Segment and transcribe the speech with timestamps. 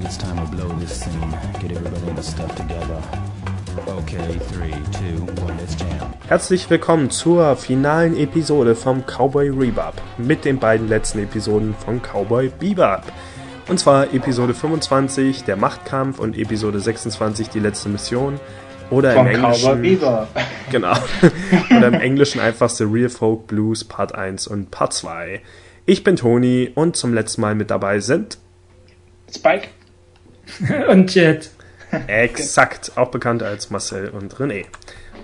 [0.00, 1.30] think it's time to blow this scene.
[1.60, 3.02] Get everybody in the stuff together.
[3.86, 6.14] Okay, three, two, one, let's jam.
[6.28, 12.48] Herzlich willkommen zur finalen Episode vom Cowboy Rebop mit den beiden letzten Episoden von Cowboy
[12.48, 13.02] Bebop.
[13.68, 18.40] Und zwar Episode 25, der Machtkampf und Episode 26, die letzte Mission.
[18.90, 19.98] Oder Von im Englischen.
[20.70, 20.94] Genau.
[21.76, 25.40] Oder im Englischen einfach The Real Folk Blues Part 1 und Part 2.
[25.84, 28.38] Ich bin Toni und zum letzten Mal mit dabei sind
[29.32, 29.68] Spike.
[30.88, 31.50] Und Jet.
[32.06, 34.66] exakt, auch bekannt als Marcel und René.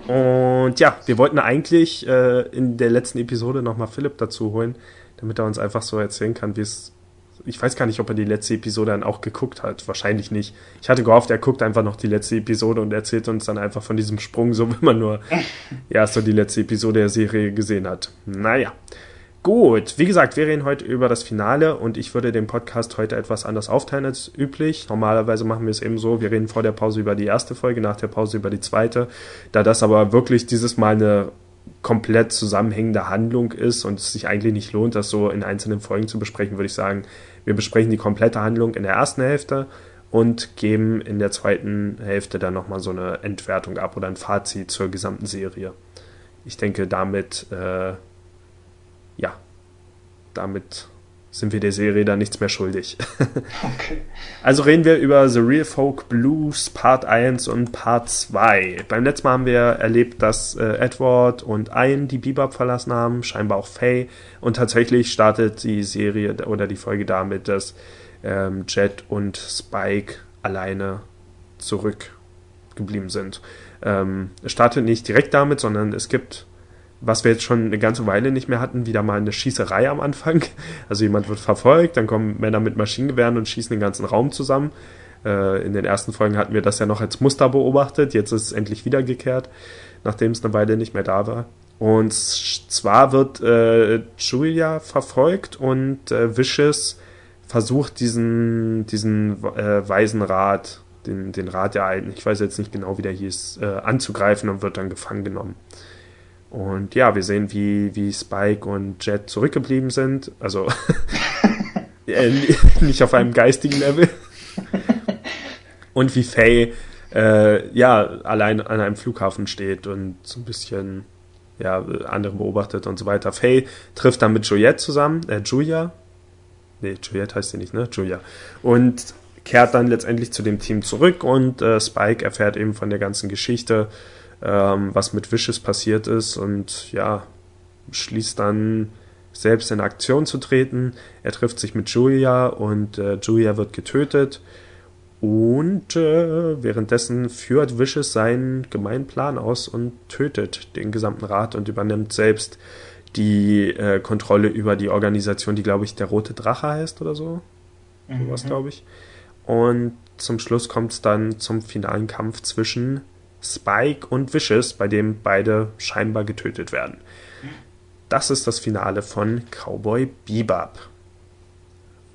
[0.06, 4.76] Und ja, wir wollten eigentlich äh, in der letzten Episode nochmal Philipp dazu holen,
[5.16, 6.92] damit er uns einfach so erzählen kann, wie es.
[7.44, 9.86] Ich weiß gar nicht, ob er die letzte Episode dann auch geguckt hat.
[9.86, 10.54] Wahrscheinlich nicht.
[10.82, 13.82] Ich hatte gehofft, er guckt einfach noch die letzte Episode und erzählt uns dann einfach
[13.82, 15.20] von diesem Sprung, so wenn man nur
[15.88, 18.10] ja so die letzte Episode der Serie gesehen hat.
[18.24, 18.72] Naja.
[19.46, 23.14] Gut, wie gesagt, wir reden heute über das Finale und ich würde den Podcast heute
[23.14, 24.88] etwas anders aufteilen als üblich.
[24.88, 27.80] Normalerweise machen wir es eben so, wir reden vor der Pause über die erste Folge,
[27.80, 29.06] nach der Pause über die zweite.
[29.52, 31.30] Da das aber wirklich dieses Mal eine
[31.80, 36.08] komplett zusammenhängende Handlung ist und es sich eigentlich nicht lohnt, das so in einzelnen Folgen
[36.08, 37.04] zu besprechen, würde ich sagen,
[37.44, 39.66] wir besprechen die komplette Handlung in der ersten Hälfte
[40.10, 44.72] und geben in der zweiten Hälfte dann nochmal so eine Entwertung ab oder ein Fazit
[44.72, 45.72] zur gesamten Serie.
[46.44, 47.92] Ich denke, damit äh,
[49.16, 49.34] ja,
[50.34, 50.88] damit
[51.36, 52.96] sind wir der Serie dann nichts mehr schuldig.
[53.74, 54.02] Okay.
[54.42, 58.84] Also reden wir über The Real Folk Blues Part 1 und Part 2.
[58.88, 63.22] Beim letzten Mal haben wir erlebt, dass äh, Edward und Ian die Bebop verlassen haben,
[63.22, 64.08] scheinbar auch Faye.
[64.40, 67.74] Und tatsächlich startet die Serie oder die Folge damit, dass
[68.24, 71.00] ähm, Jet und Spike alleine
[71.58, 73.40] zurückgeblieben sind.
[73.82, 76.46] Ähm, es startet nicht direkt damit, sondern es gibt
[77.00, 80.00] was wir jetzt schon eine ganze Weile nicht mehr hatten, wieder mal eine Schießerei am
[80.00, 80.42] Anfang.
[80.88, 84.70] Also jemand wird verfolgt, dann kommen Männer mit Maschinengewehren und schießen den ganzen Raum zusammen.
[85.24, 88.42] Äh, in den ersten Folgen hatten wir das ja noch als Muster beobachtet, jetzt ist
[88.42, 89.50] es endlich wiedergekehrt,
[90.04, 91.46] nachdem es eine Weile nicht mehr da war.
[91.78, 96.98] Und zwar wird äh, Julia verfolgt und äh, Vicious
[97.46, 102.72] versucht diesen, diesen äh, weisen Rat, den, den Rat der Alten, ich weiß jetzt nicht
[102.72, 105.54] genau, wie der hieß, äh, anzugreifen und wird dann gefangen genommen.
[106.50, 110.32] Und ja, wir sehen, wie, wie Spike und Jet zurückgeblieben sind.
[110.38, 110.68] Also
[112.06, 112.30] äh,
[112.80, 114.08] nicht auf einem geistigen Level.
[115.92, 116.74] Und wie Faye
[117.14, 121.06] äh, ja allein an einem Flughafen steht und so ein bisschen
[121.58, 123.32] ja andere beobachtet und so weiter.
[123.32, 125.92] Faye trifft dann mit Juliette zusammen, äh, Julia.
[126.82, 127.88] Nee, Juliette heißt sie nicht, ne?
[127.90, 128.20] Julia.
[128.62, 129.14] Und
[129.44, 133.28] kehrt dann letztendlich zu dem Team zurück und äh, Spike erfährt eben von der ganzen
[133.30, 133.88] Geschichte
[134.42, 137.26] ähm, was mit Vicious passiert ist und ja,
[137.90, 138.90] schließt dann
[139.32, 140.94] selbst in Aktion zu treten.
[141.22, 144.40] Er trifft sich mit Julia und äh, Julia wird getötet.
[145.20, 151.68] Und äh, währenddessen führt Vicious seinen gemeinen Plan aus und tötet den gesamten Rat und
[151.68, 152.58] übernimmt selbst
[153.16, 157.40] die äh, Kontrolle über die Organisation, die, glaube ich, der Rote Drache heißt oder so.
[158.08, 158.26] Mhm.
[158.26, 158.84] Sowas, glaube ich.
[159.46, 163.00] Und zum Schluss kommt es dann zum finalen Kampf zwischen
[163.54, 166.98] Spike und Vicious, bei dem beide scheinbar getötet werden.
[168.08, 170.78] Das ist das Finale von Cowboy Bebop.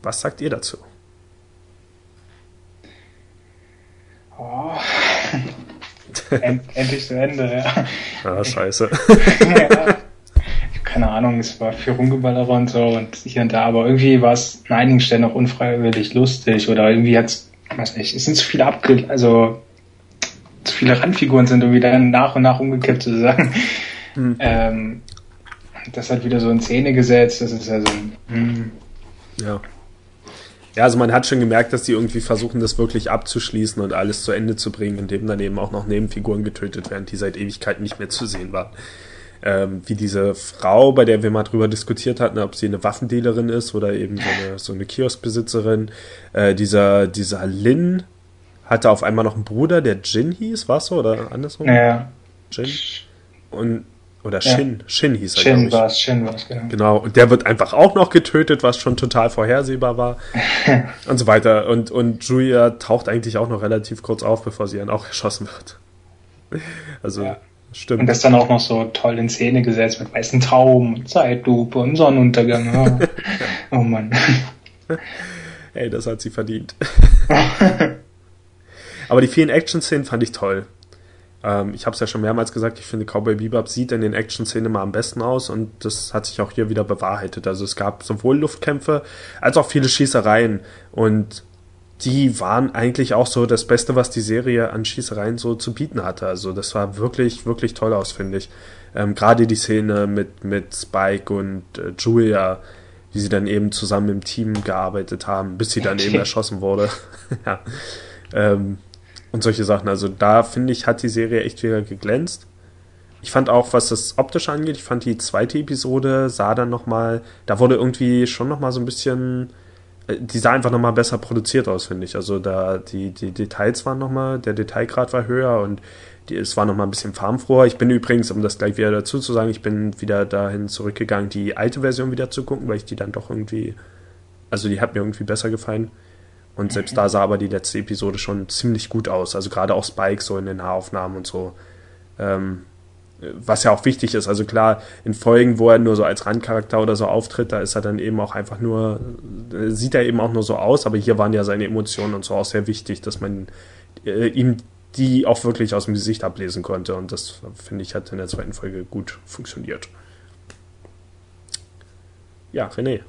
[0.03, 0.77] Was sagt ihr dazu?
[4.37, 4.71] Oh.
[6.41, 7.85] End, endlich zu Ende, ja.
[8.23, 8.89] Ah, scheiße.
[9.39, 9.97] ja.
[10.83, 14.33] Keine Ahnung, es war viel Rumgeballere und so und hier und da, aber irgendwie war
[14.33, 18.45] es an einigen Stellen auch unfreiwillig lustig oder irgendwie hat's, weiß nicht, es sind zu
[18.45, 19.61] viele abge, also
[20.63, 23.53] zu viele Randfiguren sind irgendwie dann nach und nach umgekippt sozusagen.
[24.15, 24.35] Mhm.
[24.39, 25.01] Ähm,
[25.93, 27.91] das hat wieder so in Szene gesetzt, das ist also,
[28.27, 28.71] hm,
[29.41, 29.61] Ja.
[30.75, 34.23] Ja, also man hat schon gemerkt, dass die irgendwie versuchen, das wirklich abzuschließen und alles
[34.23, 37.83] zu Ende zu bringen, indem dann eben auch noch Nebenfiguren getötet werden, die seit Ewigkeiten
[37.83, 38.69] nicht mehr zu sehen waren.
[39.43, 43.49] Ähm, wie diese Frau, bei der wir mal drüber diskutiert hatten, ob sie eine Waffendealerin
[43.49, 45.91] ist oder eben so eine, so eine Kioskbesitzerin.
[46.31, 48.03] Äh, dieser, dieser Lin
[48.71, 50.95] hatte auf einmal noch einen Bruder, der Jin hieß, war so?
[50.99, 51.67] Oder andersrum?
[51.67, 52.09] ja.
[52.51, 52.69] Jin?
[53.51, 53.85] Und,
[54.23, 54.55] oder Ja.
[54.55, 55.73] Shin, Shin hieß er, Shin ich.
[55.73, 56.67] war's, Shin war's, genau.
[56.69, 60.17] Genau, und der wird einfach auch noch getötet, was schon total vorhersehbar war.
[61.07, 61.67] und so weiter.
[61.67, 65.47] Und, und Julia taucht eigentlich auch noch relativ kurz auf, bevor sie dann auch erschossen
[65.47, 65.77] wird.
[67.03, 67.37] Also, Ja.
[67.73, 68.01] stimmt.
[68.01, 71.79] Und das dann auch noch so toll in Szene gesetzt mit weißen Tauben und Zeitlupe
[71.79, 72.73] und Sonnenuntergang.
[72.73, 72.99] Ja.
[73.71, 74.11] oh Mann.
[75.73, 76.75] Ey, das hat sie verdient.
[79.11, 80.67] Aber die vielen Action-Szenen fand ich toll.
[81.43, 84.13] Ähm, ich habe es ja schon mehrmals gesagt, ich finde Cowboy Bebop sieht in den
[84.13, 87.45] Action-Szenen immer am besten aus und das hat sich auch hier wieder bewahrheitet.
[87.45, 89.03] Also es gab sowohl Luftkämpfe
[89.41, 90.61] als auch viele Schießereien
[90.93, 91.43] und
[92.05, 96.05] die waren eigentlich auch so das Beste, was die Serie an Schießereien so zu bieten
[96.05, 96.27] hatte.
[96.27, 98.49] Also das war wirklich, wirklich toll aus, finde ich.
[98.95, 102.61] Ähm, Gerade die Szene mit, mit Spike und äh, Julia,
[103.11, 106.87] wie sie dann eben zusammen im Team gearbeitet haben, bis sie dann eben erschossen wurde.
[107.45, 107.59] ja.
[108.33, 108.77] Ähm,
[109.31, 109.87] und solche Sachen.
[109.87, 112.47] Also da finde ich, hat die Serie echt wieder geglänzt.
[113.21, 117.21] Ich fand auch, was das optisch angeht, ich fand die zweite Episode sah dann nochmal,
[117.45, 119.51] da wurde irgendwie schon nochmal so ein bisschen,
[120.07, 122.15] äh, die sah einfach nochmal besser produziert aus, finde ich.
[122.15, 125.81] Also da, die, die Details waren nochmal, der Detailgrad war höher und
[126.29, 127.67] die, es war nochmal ein bisschen farbenfroher.
[127.67, 131.29] Ich bin übrigens, um das gleich wieder dazu zu sagen, ich bin wieder dahin zurückgegangen,
[131.29, 133.75] die alte Version wieder zu gucken, weil ich die dann doch irgendwie,
[134.49, 135.91] also die hat mir irgendwie besser gefallen.
[136.55, 139.35] Und selbst da sah aber die letzte Episode schon ziemlich gut aus.
[139.35, 141.53] Also gerade auch Spike so in den Haaraufnahmen und so.
[142.19, 142.63] Ähm,
[143.21, 144.27] was ja auch wichtig ist.
[144.27, 147.75] Also klar, in Folgen, wo er nur so als Randcharakter oder so auftritt, da ist
[147.75, 148.99] er dann eben auch einfach nur,
[149.67, 152.35] sieht er eben auch nur so aus, aber hier waren ja seine Emotionen und so
[152.35, 153.47] auch sehr wichtig, dass man
[154.05, 154.57] äh, ihm
[154.95, 156.95] die auch wirklich aus dem Gesicht ablesen konnte.
[156.95, 159.87] Und das, finde ich, hat in der zweiten Folge gut funktioniert.
[162.51, 162.99] Ja, René.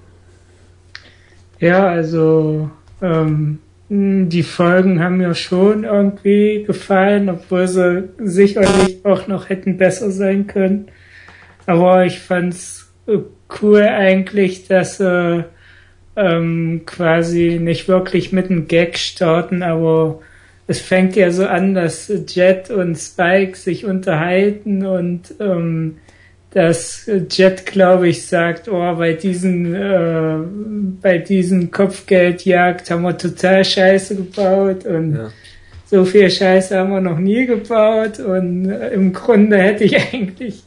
[1.58, 2.70] Ja, also
[3.02, 3.58] ähm,
[3.88, 10.46] die Folgen haben mir schon irgendwie gefallen, obwohl sie sicherlich auch noch hätten besser sein
[10.46, 10.86] können.
[11.66, 12.90] Aber ich fand's
[13.60, 15.44] cool eigentlich, dass sie
[16.16, 20.20] ähm, quasi nicht wirklich mit einem Gag starten, aber
[20.66, 25.98] es fängt ja so an, dass Jet und Spike sich unterhalten und ähm,
[26.54, 30.36] dass Jet, glaube ich, sagt, oh, bei diesen, äh,
[31.00, 35.30] bei diesen Kopfgeldjagd haben wir total Scheiße gebaut und ja.
[35.86, 40.62] so viel Scheiße haben wir noch nie gebaut und äh, im Grunde hätte ich eigentlich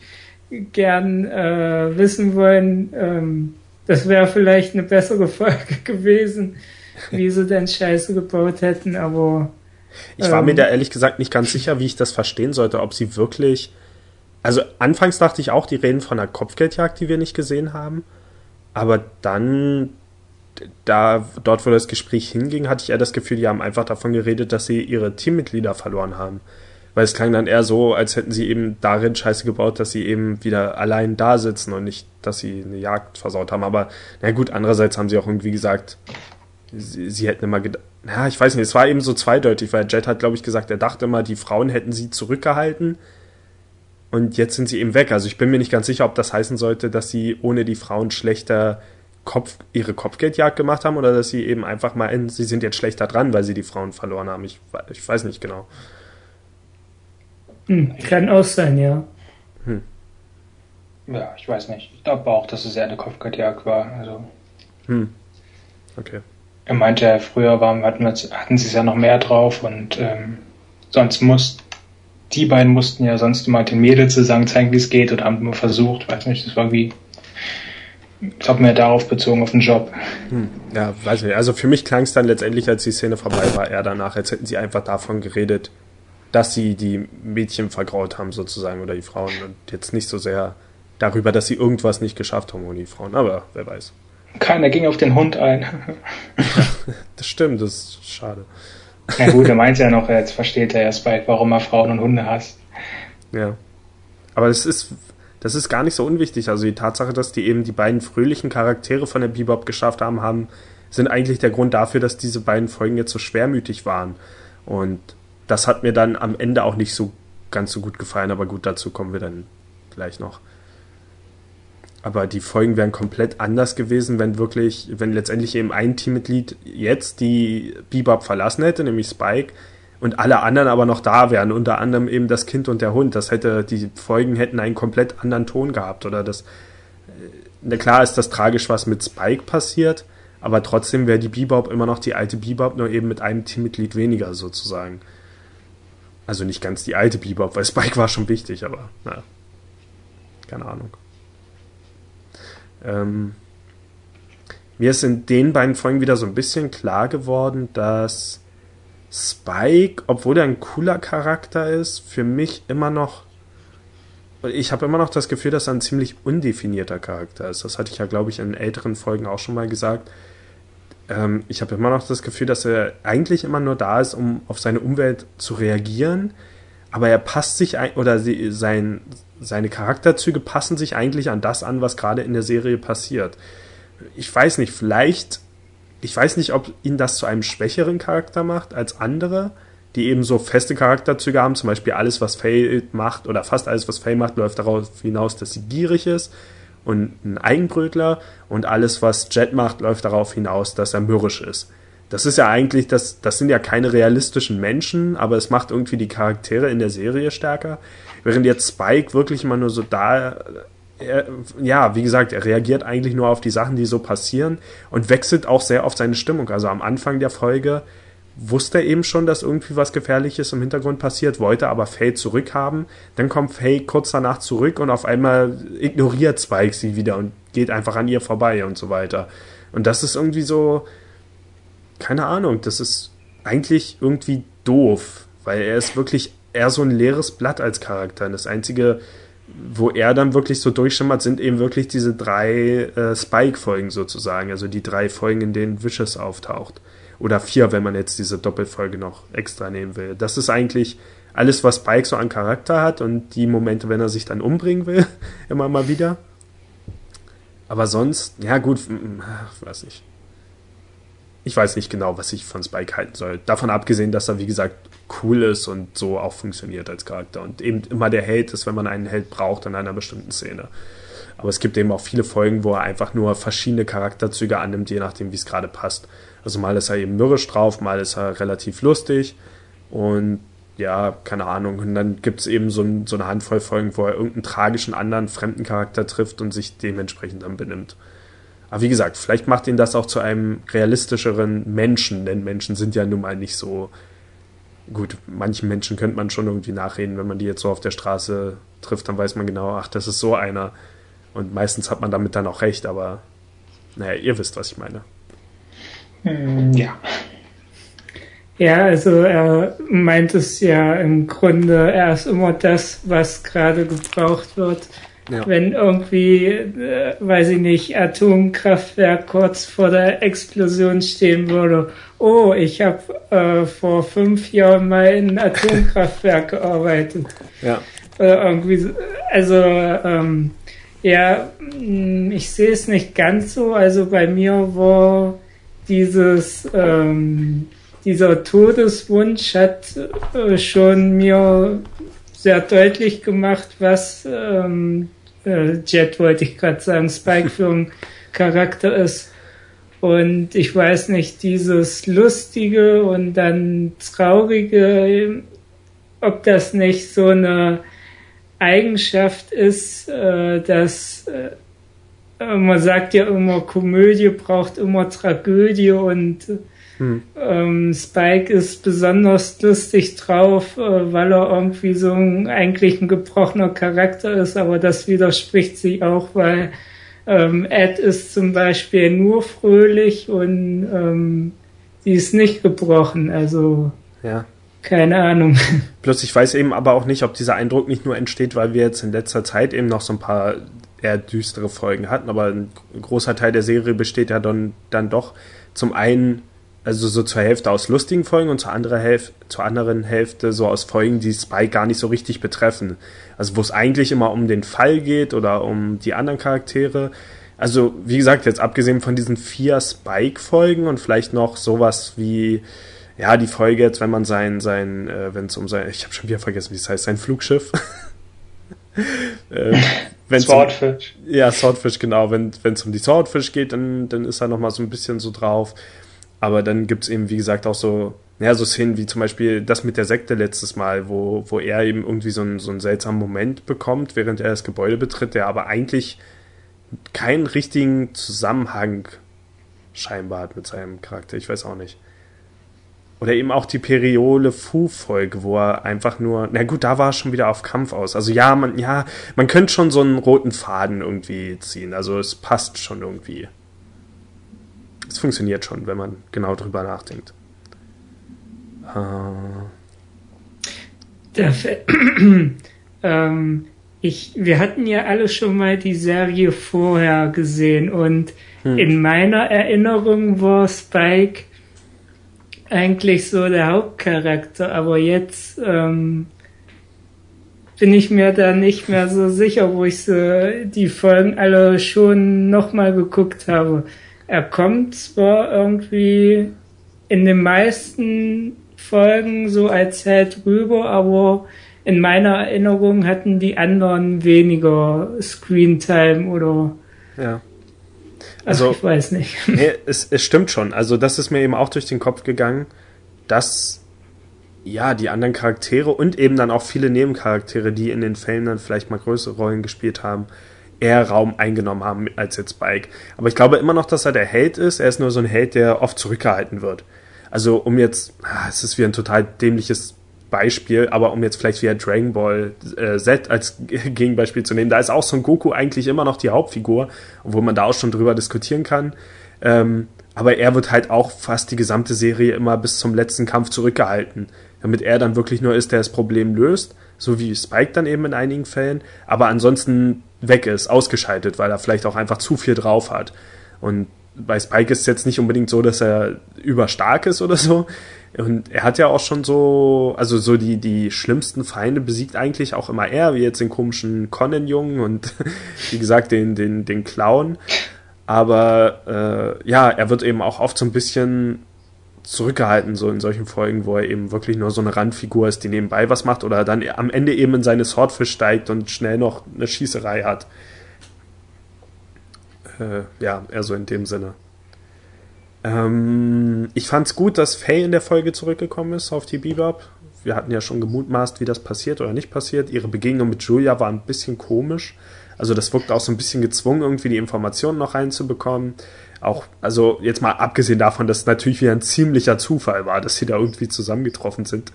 [0.49, 3.53] gern äh, wissen wollen, ähm,
[3.85, 6.55] das wäre vielleicht eine bessere Folge gewesen,
[7.11, 9.51] wie sie denn Scheiße gebaut hätten, aber
[10.17, 12.81] ich war ähm, mir da ehrlich gesagt nicht ganz sicher, wie ich das verstehen sollte,
[12.81, 13.71] ob sie wirklich
[14.45, 18.03] also anfangs dachte ich auch, die reden von einer Kopfgeldjagd, die wir nicht gesehen haben.
[18.75, 19.89] Aber dann,
[20.85, 24.13] da, dort, wo das Gespräch hinging, hatte ich eher das Gefühl, die haben einfach davon
[24.13, 26.41] geredet, dass sie ihre Teammitglieder verloren haben.
[26.93, 30.05] Weil es klang dann eher so, als hätten sie eben darin Scheiße gebaut, dass sie
[30.05, 33.63] eben wieder allein da sitzen und nicht, dass sie eine Jagd versaut haben.
[33.63, 33.89] Aber
[34.21, 35.97] na gut, andererseits haben sie auch irgendwie gesagt,
[36.71, 39.87] sie, sie hätten immer gedacht, na, ich weiß nicht, es war eben so zweideutig, weil
[39.89, 42.99] Jet hat, glaube ich, gesagt, er dachte immer, die Frauen hätten sie zurückgehalten
[44.11, 45.11] und jetzt sind sie eben weg.
[45.11, 47.75] Also ich bin mir nicht ganz sicher, ob das heißen sollte, dass sie ohne die
[47.75, 48.81] Frauen schlechter
[49.25, 52.77] Kopf, ihre Kopfgeldjagd gemacht haben oder dass sie eben einfach mal, in, sie sind jetzt
[52.77, 54.43] schlechter dran, weil sie die Frauen verloren haben.
[54.43, 54.61] Ich,
[54.91, 55.67] ich weiß nicht genau.
[57.67, 59.03] Hm, kann auch sein, ja.
[59.65, 59.81] Hm.
[61.07, 61.91] Ja, ich weiß nicht.
[61.95, 63.91] Ich glaube auch, dass es eher eine Kopfgeldjagd war.
[63.91, 64.23] Also.
[64.85, 65.09] Hm.
[65.97, 66.21] Okay.
[66.65, 70.39] Er meinte ja, früher waren, hatten, hatten sie es ja noch mehr drauf und ähm,
[70.89, 71.57] sonst muss,
[72.33, 75.43] die beiden mussten ja sonst immer den Mädels zusammen zeigen, wie es geht oder haben
[75.43, 76.93] nur versucht, weiß nicht, das war irgendwie,
[78.21, 79.91] ich glaube mehr darauf bezogen auf den Job.
[80.29, 81.35] Hm, ja, weiß nicht.
[81.35, 84.31] Also für mich klang es dann letztendlich, als die Szene vorbei war, eher danach, als
[84.31, 85.71] hätten sie einfach davon geredet,
[86.31, 90.55] dass sie die Mädchen vergraut haben sozusagen oder die Frauen und jetzt nicht so sehr
[90.99, 93.93] darüber, dass sie irgendwas nicht geschafft haben ohne die Frauen, aber wer weiß.
[94.39, 95.65] Keiner ging auf den Hund ein.
[97.15, 98.45] das stimmt, das ist schade.
[99.19, 101.99] Na gut, er meint ja noch, jetzt versteht er erst bald, warum er Frauen und
[102.01, 102.59] Hunde hasst.
[103.31, 103.55] Ja.
[104.33, 104.93] Aber das ist,
[105.39, 106.49] das ist gar nicht so unwichtig.
[106.49, 110.21] Also die Tatsache, dass die eben die beiden fröhlichen Charaktere von der Bebop geschafft haben,
[110.21, 110.47] haben,
[110.89, 114.15] sind eigentlich der Grund dafür, dass diese beiden Folgen jetzt so schwermütig waren.
[114.65, 114.99] Und
[115.47, 117.11] das hat mir dann am Ende auch nicht so
[117.51, 119.45] ganz so gut gefallen, aber gut, dazu kommen wir dann
[119.91, 120.39] gleich noch.
[122.05, 127.19] Aber die Folgen wären komplett anders gewesen, wenn wirklich, wenn letztendlich eben ein Teammitglied jetzt
[127.19, 129.53] die Bebop verlassen hätte, nämlich Spike,
[129.99, 133.15] und alle anderen aber noch da wären, unter anderem eben das Kind und der Hund.
[133.15, 136.43] Das hätte, die Folgen hätten einen komplett anderen Ton gehabt oder das,
[137.63, 140.05] na klar ist das tragisch, was mit Spike passiert,
[140.41, 143.95] aber trotzdem wäre die Bebop immer noch die alte Bebop, nur eben mit einem Teammitglied
[143.95, 145.01] weniger sozusagen.
[146.27, 149.23] Also nicht ganz die alte Bebop, weil Spike war schon wichtig, aber naja.
[150.47, 150.91] Keine Ahnung.
[152.83, 153.33] Ähm,
[154.77, 158.41] mir ist in den beiden Folgen wieder so ein bisschen klar geworden, dass
[159.11, 163.23] Spike, obwohl er ein cooler Charakter ist, für mich immer noch.
[164.43, 167.63] Ich habe immer noch das Gefühl, dass er ein ziemlich undefinierter Charakter ist.
[167.63, 170.11] Das hatte ich ja, glaube ich, in älteren Folgen auch schon mal gesagt.
[171.07, 174.41] Ähm, ich habe immer noch das Gefühl, dass er eigentlich immer nur da ist, um
[174.47, 176.33] auf seine Umwelt zu reagieren.
[176.91, 179.01] Aber er passt sich ein, oder sie, sein,
[179.39, 183.37] seine Charakterzüge passen sich eigentlich an das an, was gerade in der Serie passiert.
[184.15, 185.39] Ich weiß nicht, vielleicht
[186.05, 189.51] ich weiß nicht, ob ihn das zu einem schwächeren Charakter macht als andere,
[189.95, 191.55] die eben so feste Charakterzüge haben.
[191.55, 195.35] Zum Beispiel alles, was Faye macht oder fast alles, was Faye macht, läuft darauf hinaus,
[195.35, 196.33] dass sie gierig ist
[196.83, 201.71] und ein Eigenbrötler und alles, was Jet macht, läuft darauf hinaus, dass er mürrisch ist.
[202.09, 205.97] Das ist ja eigentlich, das, das sind ja keine realistischen Menschen, aber es macht irgendwie
[205.97, 207.79] die Charaktere in der Serie stärker.
[208.25, 210.35] Während jetzt Spike wirklich immer nur so da,
[210.97, 211.27] er,
[211.61, 214.57] ja, wie gesagt, er reagiert eigentlich nur auf die Sachen, die so passieren
[214.89, 216.49] und wechselt auch sehr oft seine Stimmung.
[216.49, 217.83] Also am Anfang der Folge
[218.35, 222.87] wusste er eben schon, dass irgendwie was Gefährliches im Hintergrund passiert, wollte aber Faye zurückhaben.
[223.15, 227.69] Dann kommt Faye kurz danach zurück und auf einmal ignoriert Spike sie wieder und geht
[227.69, 229.27] einfach an ihr vorbei und so weiter.
[229.71, 230.87] Und das ist irgendwie so,
[231.99, 233.11] keine Ahnung, das ist
[233.43, 238.25] eigentlich irgendwie doof, weil er ist wirklich eher so ein leeres Blatt als Charakter.
[238.25, 239.01] Und das einzige,
[239.47, 244.67] wo er dann wirklich so durchschimmert, sind eben wirklich diese drei äh, Spike-Folgen sozusagen, also
[244.67, 246.81] die drei Folgen, in denen Vicious auftaucht.
[247.19, 250.15] Oder vier, wenn man jetzt diese Doppelfolge noch extra nehmen will.
[250.15, 250.97] Das ist eigentlich
[251.33, 254.85] alles, was Spike so an Charakter hat und die Momente, wenn er sich dann umbringen
[254.85, 255.05] will,
[255.49, 256.17] immer mal wieder.
[257.67, 258.79] Aber sonst, ja gut,
[259.61, 260.03] weiß nicht.
[261.43, 263.39] Ich weiß nicht genau, was ich von Spike halten soll.
[263.45, 264.75] Davon abgesehen, dass er, wie gesagt,
[265.21, 268.75] cool ist und so auch funktioniert als Charakter und eben immer der Held ist, wenn
[268.75, 270.67] man einen Held braucht in einer bestimmten Szene.
[271.37, 274.99] Aber es gibt eben auch viele Folgen, wo er einfach nur verschiedene Charakterzüge annimmt, je
[274.99, 276.07] nachdem, wie es gerade passt.
[276.43, 279.35] Also mal ist er eben mürrisch drauf, mal ist er relativ lustig
[279.89, 280.39] und
[280.77, 281.79] ja, keine Ahnung.
[281.79, 284.93] Und dann gibt es eben so, ein, so, eine Handvoll Folgen, wo er irgendeinen tragischen
[284.93, 287.95] anderen fremden Charakter trifft und sich dementsprechend dann benimmt.
[288.69, 292.95] Aber wie gesagt, vielleicht macht ihn das auch zu einem realistischeren Menschen, denn Menschen sind
[292.95, 293.89] ja nun mal nicht so.
[294.93, 297.91] Gut, manchen Menschen könnte man schon irgendwie nachreden, wenn man die jetzt so auf der
[297.91, 300.73] Straße trifft, dann weiß man genau, ach, das ist so einer.
[301.33, 303.21] Und meistens hat man damit dann auch recht, aber
[303.95, 305.01] naja, ihr wisst, was ich meine.
[306.23, 306.97] Hm, ja.
[308.57, 314.55] Ja, also er meint es ja im Grunde, er ist immer das, was gerade gebraucht
[314.55, 314.87] wird.
[315.29, 315.47] Ja.
[315.47, 321.91] Wenn irgendwie, äh, weiß ich nicht, Atomkraftwerk kurz vor der Explosion stehen würde.
[322.19, 322.99] Oh, ich habe
[323.31, 327.25] äh, vor fünf Jahren mal in ein Atomkraftwerk gearbeitet.
[327.63, 327.81] Ja.
[328.19, 328.87] Äh, irgendwie,
[329.31, 330.51] also ähm,
[331.01, 333.73] ja, hm, ich sehe es nicht ganz so.
[333.73, 335.39] Also bei mir war
[335.87, 337.67] dieses ähm,
[338.05, 339.87] dieser Todeswunsch hat
[340.33, 341.79] äh, schon mir
[342.33, 345.09] sehr deutlich gemacht, was ähm,
[345.45, 347.91] äh, Jet wollte ich gerade sagen, Spike für ein
[348.31, 349.31] Charakter ist.
[350.01, 355.43] Und ich weiß nicht, dieses Lustige und dann Traurige,
[356.21, 357.79] ob das nicht so eine
[358.59, 361.51] Eigenschaft ist, äh, dass äh,
[362.39, 366.39] man sagt ja immer, Komödie braucht immer Tragödie und
[366.97, 367.23] hm.
[367.37, 373.69] ähm, Spike ist besonders lustig drauf, äh, weil er irgendwie so ein, eigentlich ein gebrochener
[373.69, 376.71] Charakter ist, aber das widerspricht sich auch, weil
[377.27, 381.51] ähm, Ed ist zum Beispiel nur fröhlich und ähm,
[382.05, 383.91] die ist nicht gebrochen, also
[384.23, 384.45] ja.
[384.81, 385.57] keine Ahnung.
[386.01, 388.83] Plus ich weiß eben aber auch nicht, ob dieser Eindruck nicht nur entsteht, weil wir
[388.83, 390.55] jetzt in letzter Zeit eben noch so ein paar
[391.01, 392.69] eher düstere Folgen hatten, aber ein
[393.01, 395.33] großer Teil der Serie besteht ja dann, dann doch
[395.73, 396.43] zum einen
[396.85, 400.67] also so zur Hälfte aus lustigen Folgen und zur, andere Hälfte, zur anderen Hälfte so
[400.67, 402.97] aus Folgen, die Spike gar nicht so richtig betreffen.
[403.37, 407.11] Also wo es eigentlich immer um den Fall geht oder um die anderen Charaktere.
[407.57, 412.61] Also wie gesagt, jetzt abgesehen von diesen vier Spike-Folgen und vielleicht noch sowas wie
[413.17, 416.13] ja die Folge jetzt, wenn man sein sein, äh, wenn es um sein, ich habe
[416.13, 417.71] schon wieder vergessen, wie es heißt, sein Flugschiff.
[419.49, 421.15] äh, Swordfish.
[421.25, 422.29] Um, ja, Swordfish, genau.
[422.29, 425.31] Wenn es um die Swordfish geht, dann, dann ist er nochmal so ein bisschen so
[425.31, 425.73] drauf.
[426.39, 429.61] Aber dann gibt es eben, wie gesagt, auch so, ja, so Szenen wie zum Beispiel
[429.61, 432.81] das mit der Sekte letztes Mal, wo, wo er eben irgendwie so einen, so einen
[432.81, 436.19] seltsamen Moment bekommt, während er das Gebäude betritt, der aber eigentlich
[437.13, 439.07] keinen richtigen Zusammenhang
[439.93, 441.37] scheinbar hat mit seinem Charakter.
[441.37, 441.97] Ich weiß auch nicht.
[443.21, 447.13] Oder eben auch die Periole Fu-Folge, wo er einfach nur, na gut, da war er
[447.13, 448.15] schon wieder auf Kampf aus.
[448.15, 449.05] Also ja, man, ja,
[449.37, 451.93] man könnte schon so einen roten Faden irgendwie ziehen.
[451.93, 453.47] Also es passt schon irgendwie.
[455.07, 457.33] Es funktioniert schon, wenn man genau drüber nachdenkt.
[458.93, 459.31] Äh.
[463.03, 463.67] Ähm,
[464.01, 468.33] ich, wir hatten ja alle schon mal die Serie vorher gesehen und
[468.63, 468.79] hm.
[468.79, 471.43] in meiner Erinnerung war Spike
[472.69, 476.25] eigentlich so der Hauptcharakter, aber jetzt ähm,
[477.79, 480.13] bin ich mir da nicht mehr so sicher, wo ich so
[480.63, 483.83] die Folgen alle schon nochmal geguckt habe.
[484.27, 486.51] Er kommt zwar irgendwie
[487.07, 491.45] in den meisten Folgen so als Held rüber, aber
[491.83, 496.75] in meiner Erinnerung hatten die anderen weniger Screentime oder.
[497.17, 497.41] Ja.
[498.43, 499.37] Also, ich weiß nicht.
[499.47, 500.73] Nee, es, es stimmt schon.
[500.73, 502.65] Also, das ist mir eben auch durch den Kopf gegangen,
[503.27, 503.85] dass
[504.63, 508.57] ja, die anderen Charaktere und eben dann auch viele Nebencharaktere, die in den Fällen dann
[508.57, 510.25] vielleicht mal größere Rollen gespielt haben,
[510.79, 512.89] eher Raum eingenommen haben als jetzt Spike.
[513.17, 514.79] Aber ich glaube immer noch, dass er der Held ist.
[514.79, 516.83] Er ist nur so ein Held, der oft zurückgehalten wird.
[517.31, 519.95] Also um jetzt, ah, es ist wie ein total dämliches
[520.29, 524.79] Beispiel, aber um jetzt vielleicht wieder Dragon Ball äh, Z als Gegenbeispiel zu nehmen, da
[524.79, 526.89] ist auch Son Goku eigentlich immer noch die Hauptfigur,
[527.23, 528.93] obwohl man da auch schon drüber diskutieren kann.
[529.41, 533.49] Ähm, aber er wird halt auch fast die gesamte Serie immer bis zum letzten Kampf
[533.49, 534.27] zurückgehalten
[534.65, 538.05] damit er dann wirklich nur ist, der das Problem löst, so wie Spike dann eben
[538.05, 542.55] in einigen Fällen, aber ansonsten weg ist, ausgeschaltet, weil er vielleicht auch einfach zu viel
[542.55, 543.13] drauf hat.
[543.61, 547.67] Und bei Spike ist es jetzt nicht unbedingt so, dass er überstark ist oder so.
[548.17, 552.53] Und er hat ja auch schon so, also so die, die schlimmsten Feinde besiegt eigentlich
[552.53, 555.13] auch immer er, wie jetzt den komischen Conan-Jungen und
[555.71, 557.37] wie gesagt den, den, den Clown.
[558.07, 561.39] Aber äh, ja, er wird eben auch oft so ein bisschen
[562.05, 565.49] zurückgehalten, so in solchen Folgen, wo er eben wirklich nur so eine Randfigur ist, die
[565.49, 569.23] nebenbei was macht oder dann am Ende eben in seine Swordfish steigt und schnell noch
[569.35, 570.27] eine Schießerei hat.
[572.59, 574.13] Äh, ja, eher so in dem Sinne.
[575.43, 579.63] Ähm, ich fand's gut, dass Faye in der Folge zurückgekommen ist auf die Bebop.
[580.03, 582.51] Wir hatten ja schon gemutmaßt, wie das passiert oder nicht passiert.
[582.51, 584.77] Ihre Begegnung mit Julia war ein bisschen komisch.
[585.17, 588.53] Also das wirkt auch so ein bisschen gezwungen, irgendwie die Informationen noch reinzubekommen
[589.01, 592.97] auch, also jetzt mal abgesehen davon, dass es natürlich wieder ein ziemlicher Zufall war, dass
[592.97, 594.51] sie da irgendwie zusammengetroffen sind.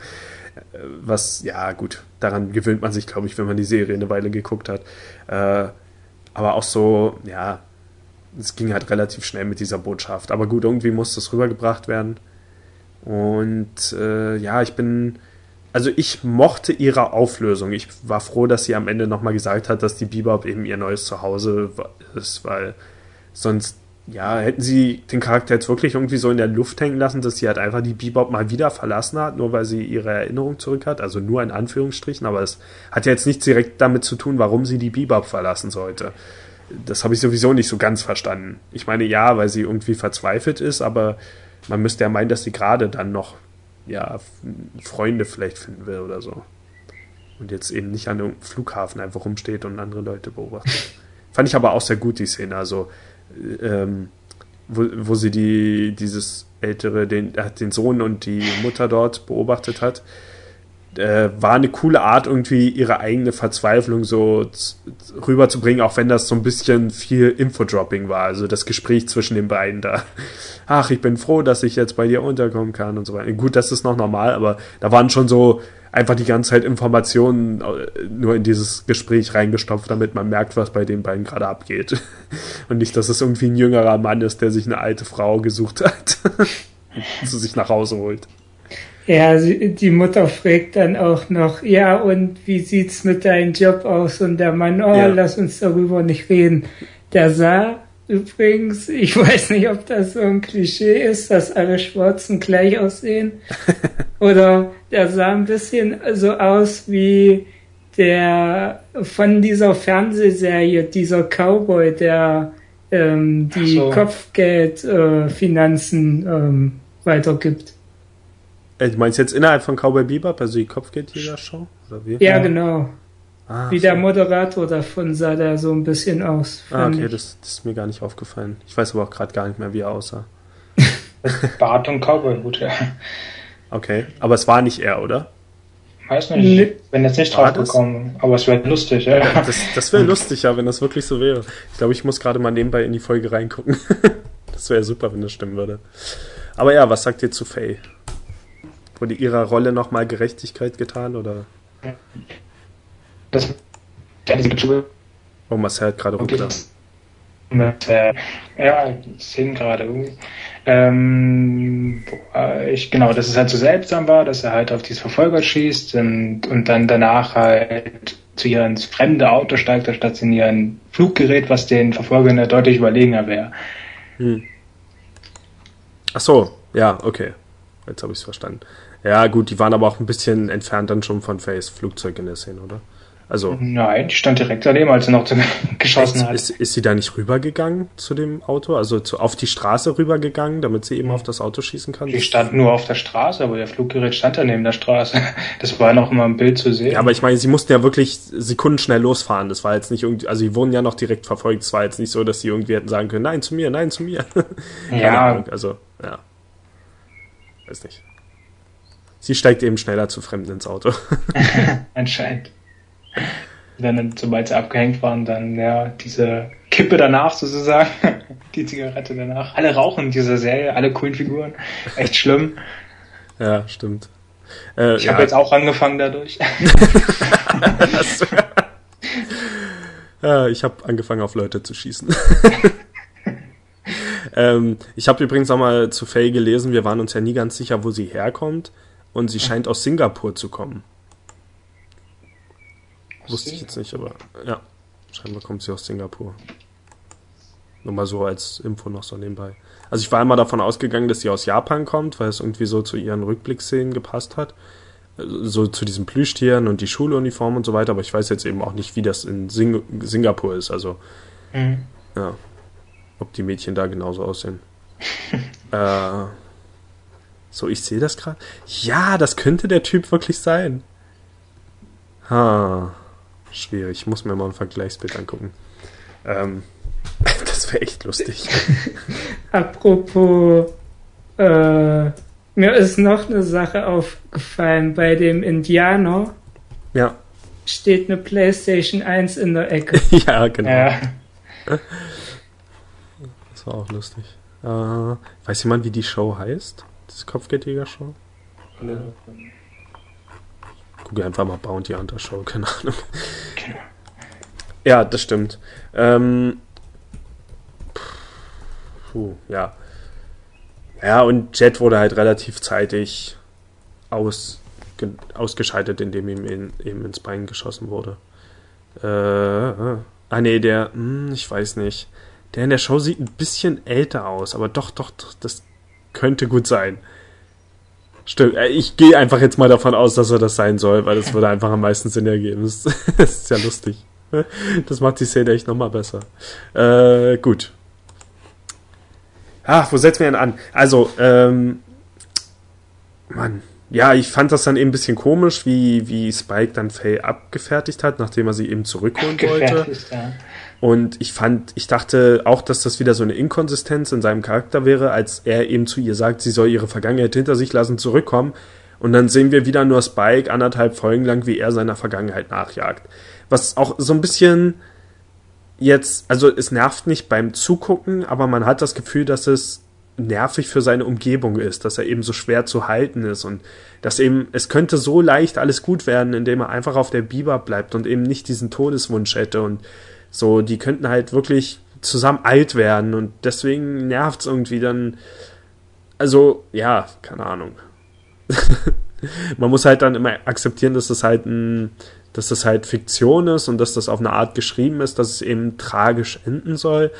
[0.72, 4.10] Äh, was, ja, gut, daran gewöhnt man sich, glaube ich, wenn man die Serie eine
[4.10, 4.82] Weile geguckt hat.
[5.28, 5.70] Äh,
[6.34, 7.60] aber auch so, ja,
[8.38, 10.30] es ging halt relativ schnell mit dieser Botschaft.
[10.30, 12.18] Aber gut, irgendwie musste es rübergebracht werden.
[13.02, 15.18] Und äh, ja, ich bin,
[15.72, 17.72] also ich mochte ihre Auflösung.
[17.72, 20.76] Ich war froh, dass sie am Ende nochmal gesagt hat, dass die Bebop eben ihr
[20.76, 21.70] neues Zuhause
[22.14, 22.74] ist, weil
[23.32, 27.20] sonst ja, hätten sie den Charakter jetzt wirklich irgendwie so in der Luft hängen lassen,
[27.20, 30.58] dass sie halt einfach die Bebop mal wieder verlassen hat, nur weil sie ihre Erinnerung
[30.58, 32.58] zurück hat, also nur in Anführungsstrichen, aber es
[32.90, 36.12] hat ja jetzt nichts direkt damit zu tun, warum sie die Bebop verlassen sollte.
[36.86, 38.60] Das habe ich sowieso nicht so ganz verstanden.
[38.72, 41.16] Ich meine, ja, weil sie irgendwie verzweifelt ist, aber
[41.68, 43.36] man müsste ja meinen, dass sie gerade dann noch,
[43.86, 44.18] ja,
[44.82, 46.42] Freunde vielleicht finden will oder so.
[47.38, 50.92] Und jetzt eben nicht an einem Flughafen einfach rumsteht und andere Leute beobachtet.
[51.32, 52.56] Fand ich aber auch sehr gut, die Szene.
[52.56, 52.90] Also,
[53.62, 54.08] ähm,
[54.68, 59.82] wo, wo sie die, dieses ältere, den, äh, den Sohn und die Mutter dort beobachtet
[59.82, 60.02] hat,
[60.96, 64.50] äh, war eine coole Art, irgendwie ihre eigene Verzweiflung so
[65.26, 69.48] rüberzubringen, auch wenn das so ein bisschen viel Infodropping war, also das Gespräch zwischen den
[69.48, 70.02] beiden da.
[70.66, 73.32] Ach, ich bin froh, dass ich jetzt bei dir unterkommen kann und so weiter.
[73.32, 75.60] Gut, das ist noch normal, aber da waren schon so
[75.92, 80.72] einfach die ganze Zeit Informationen äh, nur in dieses Gespräch reingestopft, damit man merkt, was
[80.72, 82.00] bei den beiden gerade abgeht.
[82.68, 85.82] Und nicht, dass es irgendwie ein jüngerer Mann ist, der sich eine alte Frau gesucht
[85.82, 86.18] hat,
[87.24, 88.28] zu sich nach Hause holt.
[89.06, 94.20] Ja, die Mutter fragt dann auch noch, ja, und wie sieht's mit deinem Job aus?
[94.20, 95.06] Und der Mann, oh, ja.
[95.06, 96.64] lass uns darüber nicht reden.
[97.12, 102.40] Der sah übrigens, ich weiß nicht, ob das so ein Klischee ist, dass alle Schwarzen
[102.40, 103.32] gleich aussehen.
[104.18, 107.46] Oder der sah ein bisschen so aus wie
[107.96, 112.52] der von dieser Fernsehserie, dieser Cowboy, der
[112.90, 113.90] ähm, die so.
[113.90, 116.72] Kopfgeldfinanzen äh, ähm,
[117.04, 117.74] weitergibt.
[118.78, 121.66] Äh, du meinst jetzt innerhalb von Cowboy Bebop, also die Kopfgeldjäger-Show?
[122.06, 122.88] Ja, ja, genau.
[123.50, 123.82] Ah, Wie so.
[123.82, 126.62] der Moderator davon sah der so ein bisschen aus.
[126.70, 128.58] Ah, okay, das, das, ist mir gar nicht aufgefallen.
[128.64, 130.24] Ich weiß aber auch gerade gar nicht mehr, wie er aussah.
[131.58, 132.70] Bart und Cowboy-Hut, ja.
[133.72, 135.32] Okay, aber es war nicht er, oder?
[136.06, 136.76] Weiß nicht, nee.
[136.92, 139.18] wenn jetzt nicht drauf gekommen, aber es wäre lustig, ja.
[139.18, 141.40] Das, das wäre lustig, ja, wenn das wirklich so wäre.
[141.72, 143.76] Ich glaube, ich muss gerade mal nebenbei in die Folge reingucken.
[144.52, 145.80] das wäre super, wenn das stimmen würde.
[146.56, 147.78] Aber ja, was sagt ihr zu Faye?
[149.00, 151.46] Wurde ihrer Rolle nochmal Gerechtigkeit getan, oder?
[153.30, 153.54] Das
[155.48, 156.48] Oh, Marcel hat gerade runter.
[157.88, 158.14] Äh,
[158.58, 160.12] ja, ich sehe gerade irgendwie.
[160.66, 162.04] Ähm,
[162.68, 165.96] ich, genau, dass es halt so seltsam war, dass er halt auf dieses Verfolger schießt
[165.96, 171.50] und, und dann danach halt zu ihr ins fremde Auto steigt, anstatt in ihren Fluggerät,
[171.50, 173.52] was den Verfolgern ja deutlich überlegener wäre.
[174.18, 174.44] Hm.
[176.14, 177.32] Ach so, ja, okay.
[177.86, 178.60] Jetzt habe ich es verstanden.
[179.02, 182.26] Ja, gut, die waren aber auch ein bisschen entfernt dann schon von Face Flugzeug in
[182.26, 182.80] der Szene, oder?
[183.30, 183.56] Also.
[183.60, 185.24] Nein, die stand direkt daneben, als er noch
[185.78, 186.34] geschossen hat.
[186.34, 188.74] Ist, ist sie da nicht rübergegangen zu dem Auto?
[188.74, 192.08] Also zu, auf die Straße rübergegangen, damit sie eben auf das Auto schießen kann?
[192.08, 195.22] Die stand nur auf der Straße, aber der Fluggerät stand da neben der Straße.
[195.60, 196.92] Das war noch immer im Bild zu sehen.
[196.92, 199.48] Ja, aber ich meine, sie mussten ja wirklich sekundenschnell losfahren.
[199.48, 201.62] Das war jetzt nicht irgendwie, also sie wurden ja noch direkt verfolgt.
[201.62, 203.90] Es war jetzt nicht so, dass sie irgendwie hätten sagen können, nein zu mir, nein
[203.90, 204.24] zu mir.
[204.90, 205.44] ja.
[205.50, 206.18] Also, ja.
[207.68, 208.02] Weiß nicht.
[209.20, 210.92] Sie steigt eben schneller zu Fremden ins Auto.
[211.94, 212.50] Anscheinend.
[213.78, 217.88] Dann, sobald sie abgehängt waren, dann ja diese Kippe danach sozusagen,
[218.54, 219.54] die Zigarette danach.
[219.54, 221.54] Alle rauchen in dieser Serie, alle coolen Figuren.
[221.96, 222.56] Echt schlimm.
[223.38, 224.10] Ja, stimmt.
[224.76, 225.22] Äh, ich habe ja.
[225.22, 226.38] jetzt auch angefangen dadurch.
[230.20, 232.14] ja, ich habe angefangen auf Leute zu schießen.
[234.36, 237.56] ähm, ich habe übrigens auch mal zu Faye gelesen, wir waren uns ja nie ganz
[237.56, 238.72] sicher, wo sie herkommt.
[239.14, 240.84] Und sie scheint aus Singapur zu kommen.
[243.30, 244.14] Wusste ich jetzt nicht, aber
[244.44, 244.60] ja,
[245.12, 246.34] scheinbar kommt sie aus Singapur.
[247.82, 249.56] Nur mal so als Info noch so nebenbei.
[249.90, 252.82] Also ich war einmal davon ausgegangen, dass sie aus Japan kommt, weil es irgendwie so
[252.82, 254.54] zu ihren Rückblickszenen gepasst hat.
[255.16, 258.62] So zu diesen Plüschtieren und die Schuluniform und so weiter, aber ich weiß jetzt eben
[258.62, 260.70] auch nicht, wie das in Sing Singapur ist.
[260.70, 260.96] Also,
[261.52, 261.84] mhm.
[262.16, 262.34] ja,
[263.18, 264.60] ob die Mädchen da genauso aussehen.
[265.72, 266.24] äh,
[267.50, 268.38] so, ich sehe das gerade.
[268.66, 270.82] Ja, das könnte der Typ wirklich sein.
[272.30, 272.94] Ha,
[273.52, 274.00] schwierig.
[274.00, 275.52] Ich muss mir mal ein Vergleichsbild angucken.
[276.24, 276.62] Ähm,
[277.44, 278.48] das wäre echt lustig.
[279.52, 280.70] Apropos,
[281.36, 282.10] äh,
[282.54, 284.94] mir ist noch eine Sache aufgefallen.
[284.94, 286.34] Bei dem Indianer
[286.92, 287.16] ja.
[287.66, 290.00] steht eine PlayStation 1 in der Ecke.
[290.10, 290.70] ja, genau.
[290.70, 291.00] Ja.
[291.66, 294.24] Das war auch lustig.
[294.62, 296.84] Äh, weiß jemand, wie die Show heißt?
[297.06, 298.14] Das Kopfgeldjäger-Show?
[298.82, 298.98] Ja.
[301.10, 302.94] Gucke einfach mal Bounty Hunter Show, keine Ahnung.
[303.52, 303.74] Okay.
[304.84, 305.58] Ja, das stimmt.
[305.92, 306.60] Ähm,
[309.10, 309.74] puh, ja.
[311.02, 313.36] Ja, und Jet wurde halt relativ zeitig
[314.08, 314.60] aus,
[315.34, 318.16] ausgeschaltet, indem ihm in, eben ins Bein geschossen wurde.
[319.02, 319.06] Äh,
[320.28, 322.08] ah, nee, der, hm, ich weiß nicht.
[322.54, 325.64] Der in der Show sieht ein bisschen älter aus, aber doch, doch, doch das
[326.12, 326.98] könnte gut sein.
[328.30, 331.16] Stimmt, äh, ich gehe einfach jetzt mal davon aus, dass er das sein soll, weil
[331.16, 332.62] das würde einfach am meisten Sinn ergeben.
[332.62, 332.86] Das,
[333.18, 333.96] ist ja lustig.
[334.86, 336.20] Das macht die Szene echt nochmal besser.
[336.72, 337.72] Äh, gut.
[339.64, 340.54] Ah, wo setzen wir denn an?
[340.72, 341.80] Also, ähm,
[343.28, 343.62] Mann.
[343.90, 348.04] Ja, ich fand das dann eben ein bisschen komisch, wie, wie Spike dann Faye abgefertigt
[348.04, 349.86] hat, nachdem er sie eben zurückholen wollte.
[350.12, 350.32] Ja.
[350.80, 354.86] Und ich fand, ich dachte auch, dass das wieder so eine Inkonsistenz in seinem Charakter
[354.86, 358.54] wäre, als er eben zu ihr sagt, sie soll ihre Vergangenheit hinter sich lassen, zurückkommen.
[358.98, 363.08] Und dann sehen wir wieder nur Spike anderthalb Folgen lang, wie er seiner Vergangenheit nachjagt.
[363.50, 364.74] Was auch so ein bisschen
[365.78, 369.82] jetzt, also es nervt nicht beim Zugucken, aber man hat das Gefühl, dass es
[370.16, 373.62] nervig für seine Umgebung ist, dass er eben so schwer zu halten ist und
[374.02, 377.58] dass eben, es könnte so leicht alles gut werden, indem er einfach auf der Biber
[377.58, 379.80] bleibt und eben nicht diesen Todeswunsch hätte und
[380.30, 385.16] so, die könnten halt wirklich zusammen alt werden und deswegen nervt es irgendwie dann.
[386.18, 387.72] Also, ja, keine Ahnung.
[389.58, 391.90] Man muss halt dann immer akzeptieren, dass das halt ein,
[392.32, 395.42] dass das halt Fiktion ist und dass das auf eine Art geschrieben ist, dass es
[395.42, 397.10] eben tragisch enden soll.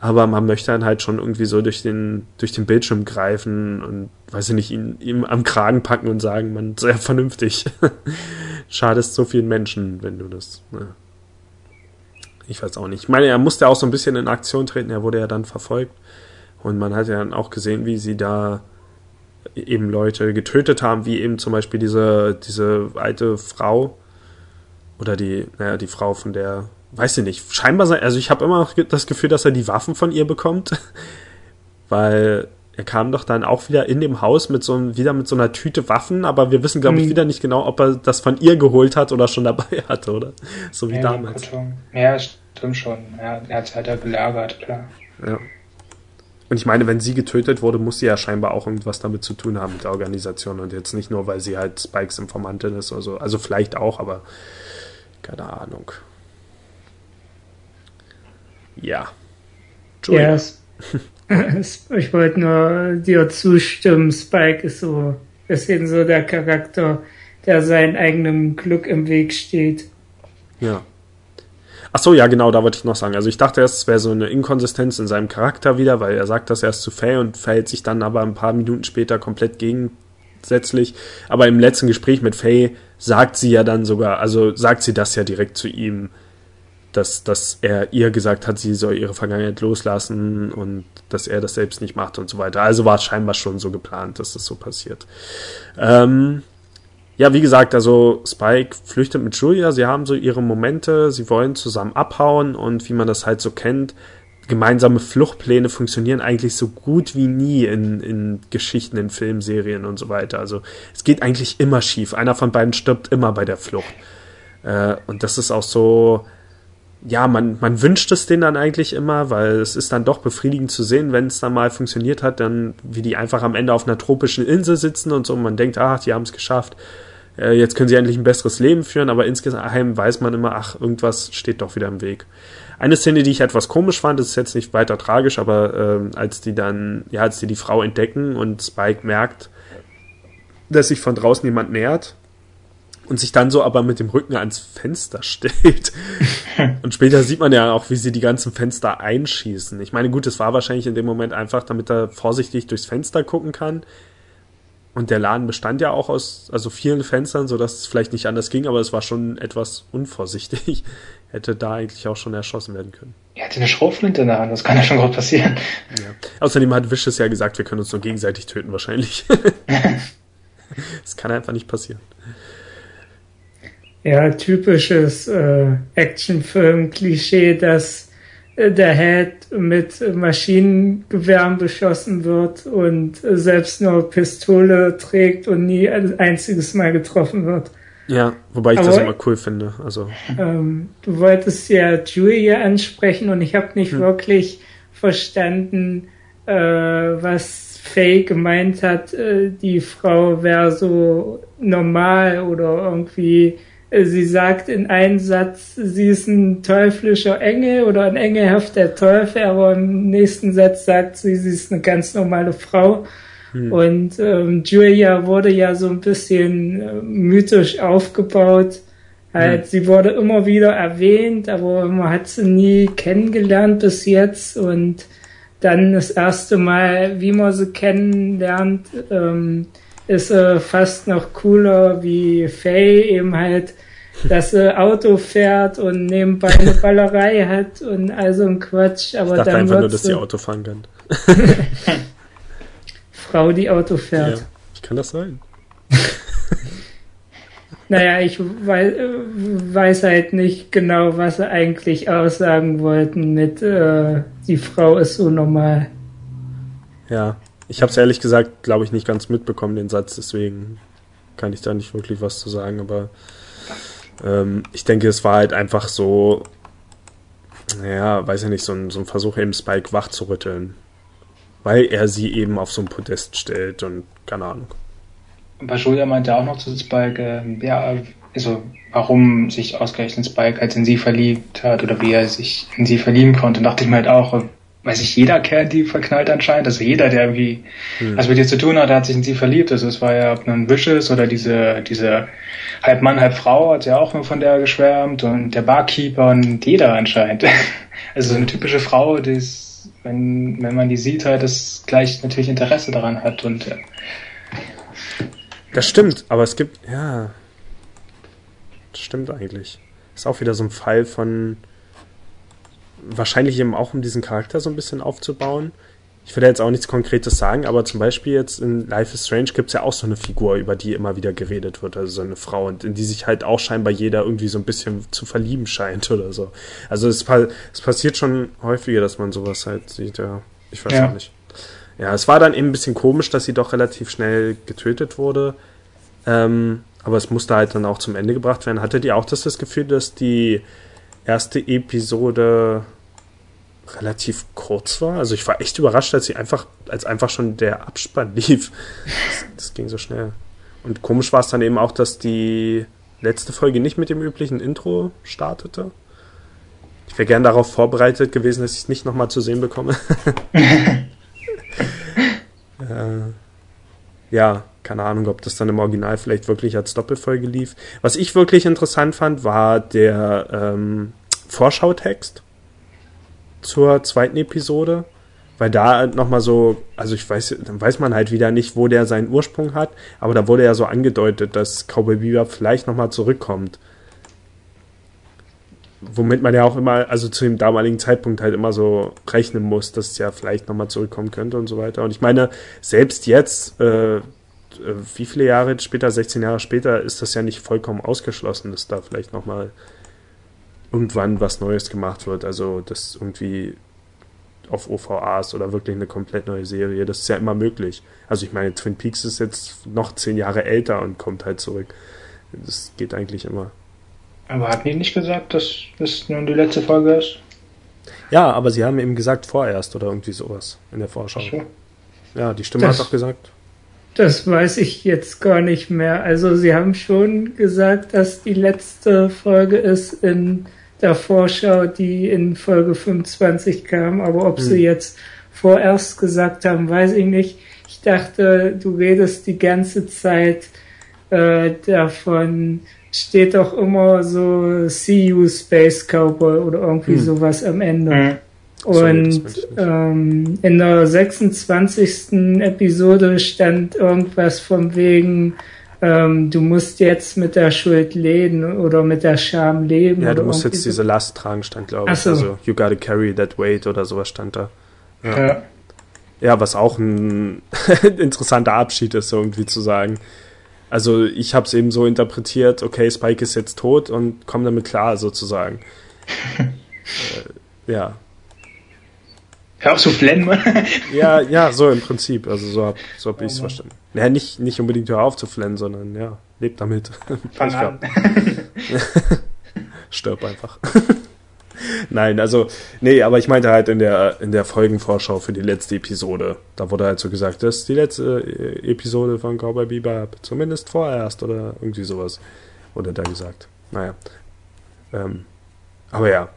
[0.00, 4.10] Aber man möchte dann halt schon irgendwie so durch den, durch den Bildschirm greifen und,
[4.30, 7.64] weiß ich nicht, ihn, ihm am Kragen packen und sagen, man, sehr vernünftig.
[8.68, 10.62] Schadest so vielen Menschen, wenn du das.
[10.70, 10.88] Ne
[12.48, 13.04] ich weiß auch nicht.
[13.04, 15.44] Ich meine, er musste auch so ein bisschen in Aktion treten, er wurde ja dann
[15.44, 15.92] verfolgt.
[16.62, 18.62] Und man hat ja dann auch gesehen, wie sie da
[19.54, 23.96] eben Leute getötet haben, wie eben zum Beispiel diese, diese alte Frau
[24.98, 28.44] oder die, naja, die Frau von der, weiß ich nicht, scheinbar, sein, also ich habe
[28.44, 30.70] immer das Gefühl, dass er die Waffen von ihr bekommt,
[31.88, 32.48] weil
[32.78, 35.50] er kam doch dann auch wieder in dem Haus mit so wieder mit so einer
[35.50, 37.10] Tüte Waffen, aber wir wissen, glaube ich, mhm.
[37.10, 40.32] wieder nicht genau, ob er das von ihr geholt hat oder schon dabei hatte, oder?
[40.70, 41.50] So wie ja, damals.
[41.92, 42.98] Ja, stimmt schon.
[43.18, 44.84] Ja, er hat es halt gelagert, klar.
[45.26, 45.40] Ja.
[46.48, 49.34] Und ich meine, wenn sie getötet wurde, muss sie ja scheinbar auch irgendwas damit zu
[49.34, 52.92] tun haben mit der Organisation und jetzt nicht nur, weil sie halt Spikes Informantin ist
[52.92, 53.18] oder so.
[53.18, 54.22] Also vielleicht auch, aber
[55.22, 55.90] keine Ahnung.
[58.76, 59.08] Ja.
[60.06, 60.38] Ja,
[61.28, 65.16] ich wollte nur dir zustimmen, Spike ist so
[65.48, 67.02] ist eben so der Charakter,
[67.46, 69.88] der seinem eigenen Glück im Weg steht.
[70.60, 70.82] Ja.
[71.90, 73.14] Ach so, ja, genau, da wollte ich noch sagen.
[73.14, 76.26] Also ich dachte erst, es wäre so eine Inkonsistenz in seinem Charakter wieder, weil er
[76.26, 79.58] sagt das erst zu Faye und verhält sich dann aber ein paar Minuten später komplett
[79.58, 80.94] gegensätzlich.
[81.30, 85.14] Aber im letzten Gespräch mit Faye sagt sie ja dann sogar, also sagt sie das
[85.14, 86.10] ja direkt zu ihm,
[86.92, 91.54] dass, dass er ihr gesagt hat, sie soll ihre Vergangenheit loslassen und dass er das
[91.54, 92.62] selbst nicht macht und so weiter.
[92.62, 95.06] Also war es scheinbar schon so geplant, dass das so passiert.
[95.76, 96.42] Ähm,
[97.16, 101.56] ja, wie gesagt, also Spike flüchtet mit Julia, sie haben so ihre Momente, sie wollen
[101.56, 103.94] zusammen abhauen und wie man das halt so kennt,
[104.46, 110.08] gemeinsame Fluchtpläne funktionieren eigentlich so gut wie nie in, in Geschichten, in Filmserien und so
[110.08, 110.38] weiter.
[110.38, 110.62] Also
[110.94, 112.14] es geht eigentlich immer schief.
[112.14, 113.92] Einer von beiden stirbt immer bei der Flucht.
[114.62, 116.24] Äh, und das ist auch so,
[117.06, 120.70] ja, man, man wünscht es denen dann eigentlich immer, weil es ist dann doch befriedigend
[120.70, 123.86] zu sehen, wenn es dann mal funktioniert hat, dann wie die einfach am Ende auf
[123.86, 126.76] einer tropischen Insel sitzen und so und man denkt, ach, die haben es geschafft.
[127.38, 130.80] Äh, jetzt können sie endlich ein besseres Leben führen, aber insgeheim weiß man immer, ach,
[130.80, 132.26] irgendwas steht doch wieder im Weg.
[132.80, 136.40] Eine Szene, die ich etwas komisch fand, ist jetzt nicht weiter tragisch, aber äh, als
[136.40, 139.50] die dann, ja, als die die Frau entdecken und Spike merkt,
[140.68, 142.16] dass sich von draußen jemand nähert,
[143.08, 145.92] und sich dann so aber mit dem Rücken ans Fenster stellt.
[146.82, 149.80] und später sieht man ja auch, wie sie die ganzen Fenster einschießen.
[149.80, 153.24] Ich meine, gut, es war wahrscheinlich in dem Moment einfach, damit er vorsichtig durchs Fenster
[153.24, 153.82] gucken kann.
[154.94, 158.26] Und der Laden bestand ja auch aus also vielen Fenstern, so dass es vielleicht nicht
[158.26, 160.82] anders ging, aber es war schon etwas unvorsichtig.
[161.30, 163.14] Hätte da eigentlich auch schon erschossen werden können.
[163.34, 165.56] Er hatte eine Schrotflinte in der Hand, das kann ja schon gut passieren.
[165.98, 166.06] Ja.
[166.40, 169.26] Außerdem hat Vicious ja gesagt, wir können uns nur gegenseitig töten wahrscheinlich.
[171.02, 172.00] das kann einfach nicht passieren
[174.08, 178.10] ja, typisches äh, Actionfilm-Klischee, dass
[178.56, 185.88] äh, der Head mit Maschinengewehren beschossen wird und äh, selbst nur Pistole trägt und nie
[185.88, 187.70] ein einziges Mal getroffen wird.
[188.08, 189.74] Ja, wobei ich Aber, das immer cool finde.
[189.84, 190.08] Also.
[190.38, 194.00] Ähm, du wolltest ja Julia ansprechen und ich habe nicht hm.
[194.00, 194.60] wirklich
[194.92, 196.08] verstanden,
[196.46, 203.58] äh, was Faye gemeint hat, äh, die Frau wäre so normal oder irgendwie
[203.90, 209.72] Sie sagt in einem Satz, sie ist ein teuflischer Engel oder ein engelhafter Teufel, aber
[209.72, 213.06] im nächsten Satz sagt sie, sie ist eine ganz normale Frau.
[213.52, 213.72] Hm.
[213.72, 218.80] Und ähm, Julia wurde ja so ein bisschen äh, mythisch aufgebaut.
[219.32, 219.68] Halt, hm.
[219.68, 224.58] sie wurde immer wieder erwähnt, aber man hat sie nie kennengelernt bis jetzt.
[224.58, 225.06] Und
[225.60, 229.66] dann das erste Mal, wie man sie kennenlernt, ähm,
[230.08, 233.74] ist äh, fast noch cooler wie Faye eben halt
[234.28, 239.14] das äh, Auto fährt und nebenbei eine Ballerei hat und also ein Quatsch.
[239.14, 240.86] Aber ich dachte dann einfach nur, dass sie Auto fahren kann.
[243.12, 244.38] Frau, die Auto fährt.
[244.38, 244.44] Ja,
[244.74, 245.38] ich kann das sein.
[247.88, 248.94] naja, ich weiß,
[249.74, 255.28] weiß, halt nicht genau, was sie eigentlich aussagen wollten mit äh, die Frau ist so
[255.28, 255.88] normal.
[257.10, 257.36] Ja,
[257.68, 260.78] ich habe es ehrlich gesagt, glaube ich, nicht ganz mitbekommen, den Satz, deswegen
[261.36, 263.10] kann ich da nicht wirklich was zu sagen, aber
[264.24, 266.42] ähm, ich denke, es war halt einfach so,
[267.80, 270.74] naja, weiß ja nicht, so ein, so ein Versuch, eben Spike wach zu rütteln.
[271.64, 274.68] Weil er sie eben auf so ein Podest stellt und keine Ahnung.
[275.60, 277.96] Bei Julia meinte auch noch zu Spike, äh, ja,
[278.34, 282.86] also warum sich ausgerechnet Spike halt in sie verliebt hat oder wie er sich in
[282.86, 283.58] sie verlieben konnte.
[283.58, 284.44] Und dachte ich mir halt auch,
[284.88, 286.66] weiß ich, jeder Kerl, die verknallt anscheinend.
[286.66, 287.62] Also jeder, der irgendwie
[287.98, 288.16] hm.
[288.16, 289.70] was mit ihr zu tun hat, der hat sich in sie verliebt.
[289.70, 292.28] Also es war ja ob nun Wishes oder diese, diese
[292.82, 296.64] halb Mann, halb Frau hat ja auch nur von der geschwärmt und der Barkeeper und
[296.64, 297.44] jeder anscheinend.
[298.14, 302.22] Also so eine typische Frau, die ist, wenn, wenn man die sieht, halt das gleich
[302.22, 303.76] natürlich Interesse daran hat und ja.
[305.72, 307.30] Das stimmt, aber es gibt, ja,
[308.92, 309.78] das stimmt eigentlich.
[310.14, 311.58] Ist auch wieder so ein Fall von,
[313.02, 315.72] wahrscheinlich eben auch um diesen Charakter so ein bisschen aufzubauen.
[316.26, 319.50] Ich will jetzt auch nichts Konkretes sagen, aber zum Beispiel jetzt in Life is Strange
[319.54, 322.20] gibt es ja auch so eine Figur, über die immer wieder geredet wird, also so
[322.20, 325.24] eine Frau, und in die sich halt auch scheinbar jeder irgendwie so ein bisschen zu
[325.24, 326.52] verlieben scheint oder so.
[326.90, 327.24] Also es,
[327.72, 330.42] es passiert schon häufiger, dass man sowas halt sieht, ja.
[330.70, 331.08] Ich weiß ja.
[331.08, 331.32] auch nicht.
[331.96, 335.54] Ja, es war dann eben ein bisschen komisch, dass sie doch relativ schnell getötet wurde.
[336.26, 338.82] Ähm, aber es musste halt dann auch zum Ende gebracht werden.
[338.82, 340.60] Hattet ihr auch das, das Gefühl, dass die
[341.28, 342.84] erste Episode
[343.96, 345.18] relativ kurz war.
[345.18, 348.72] Also ich war echt überrascht, als sie einfach, als einfach schon der Abspann lief.
[349.04, 350.32] Das, das ging so schnell.
[350.84, 352.86] Und komisch war es dann eben auch, dass die
[353.20, 355.90] letzte Folge nicht mit dem üblichen Intro startete.
[357.08, 359.96] Ich wäre gern darauf vorbereitet gewesen, dass ich es nicht nochmal zu sehen bekomme.
[362.80, 363.20] äh,
[364.30, 367.74] ja, keine Ahnung, ob das dann im Original vielleicht wirklich als Doppelfolge lief.
[368.02, 371.12] Was ich wirklich interessant fand, war der ähm,
[371.48, 372.42] Vorschautext
[373.62, 375.04] zur zweiten Episode,
[375.58, 379.06] weil da nochmal so, also ich weiß, dann weiß man halt wieder nicht, wo der
[379.06, 383.78] seinen Ursprung hat, aber da wurde ja so angedeutet, dass Cowboy Bebop vielleicht nochmal zurückkommt.
[386.00, 389.90] Womit man ja auch immer, also zu dem damaligen Zeitpunkt halt immer so rechnen muss,
[389.90, 392.04] dass es ja vielleicht nochmal zurückkommen könnte und so weiter.
[392.04, 394.20] Und ich meine, selbst jetzt, äh,
[395.16, 399.02] wie viele Jahre später, 16 Jahre später, ist das ja nicht vollkommen ausgeschlossen, dass da
[399.02, 399.72] vielleicht nochmal
[400.92, 402.44] irgendwann was Neues gemacht wird.
[402.44, 403.74] Also, dass irgendwie
[404.70, 408.02] auf OVAs oder wirklich eine komplett neue Serie, das ist ja immer möglich.
[408.28, 411.94] Also, ich meine, Twin Peaks ist jetzt noch zehn Jahre älter und kommt halt zurück.
[412.52, 413.70] Das geht eigentlich immer.
[414.48, 417.38] Aber hatten die nicht gesagt, dass das nun die letzte Folge ist?
[418.30, 421.40] Ja, aber sie haben eben gesagt vorerst oder irgendwie sowas in der Vorschau.
[421.40, 421.62] So.
[422.34, 423.50] Ja, die Stimme Das- hat doch gesagt.
[424.18, 426.24] Das weiß ich jetzt gar nicht mehr.
[426.24, 430.66] Also sie haben schon gesagt, dass die letzte Folge ist in
[431.00, 434.20] der Vorschau, die in Folge 25 kam.
[434.20, 434.82] Aber ob sie Hm.
[434.82, 435.18] jetzt
[435.52, 437.58] vorerst gesagt haben, weiß ich nicht.
[437.88, 440.66] Ich dachte, du redest die ganze Zeit
[441.30, 442.80] äh, davon,
[443.12, 447.20] steht doch immer so See you Space Cowboy oder irgendwie Hm.
[447.20, 448.38] sowas am Ende.
[448.84, 449.42] Und
[449.76, 452.32] ähm, in der 26.
[452.60, 455.54] Episode stand irgendwas von wegen,
[456.00, 460.22] ähm, du musst jetzt mit der Schuld leben oder mit der Scham leben.
[460.22, 462.18] Ja, du musst jetzt diese Last tragen, stand, glaube ich.
[462.18, 462.30] so.
[462.30, 464.70] Also, you gotta carry that weight oder sowas stand da.
[465.24, 465.62] Ja.
[466.40, 467.62] Ja, was auch ein
[468.18, 470.18] interessanter Abschied ist, so irgendwie zu sagen.
[470.88, 474.84] Also ich habe es eben so interpretiert, okay, Spike ist jetzt tot und komm damit
[474.84, 475.80] klar, sozusagen.
[476.58, 478.14] äh, ja.
[479.78, 480.48] Hör auf zu flennen.
[481.12, 482.48] Ja, ja, so im Prinzip.
[482.48, 483.70] Also so hab, so hab Oh ich es Mann.
[483.70, 483.92] verstanden.
[484.14, 487.10] Ja, nicht, nicht unbedingt hör auf zu flennen, sondern ja, lebt damit.
[487.52, 487.98] Fang an.
[490.10, 490.78] Stirb einfach.
[492.10, 492.66] Nein, also,
[493.00, 496.56] nee, aber ich meinte halt in der, in der Folgenvorschau für die letzte Episode.
[496.74, 500.38] Da wurde halt so gesagt, das ist die letzte äh, Episode von Cowboy Bebop.
[500.42, 502.40] Zumindest vorerst oder irgendwie sowas.
[502.94, 503.68] Wurde da gesagt.
[503.92, 504.14] Naja.
[505.12, 505.44] Ähm,
[506.10, 506.48] aber ja.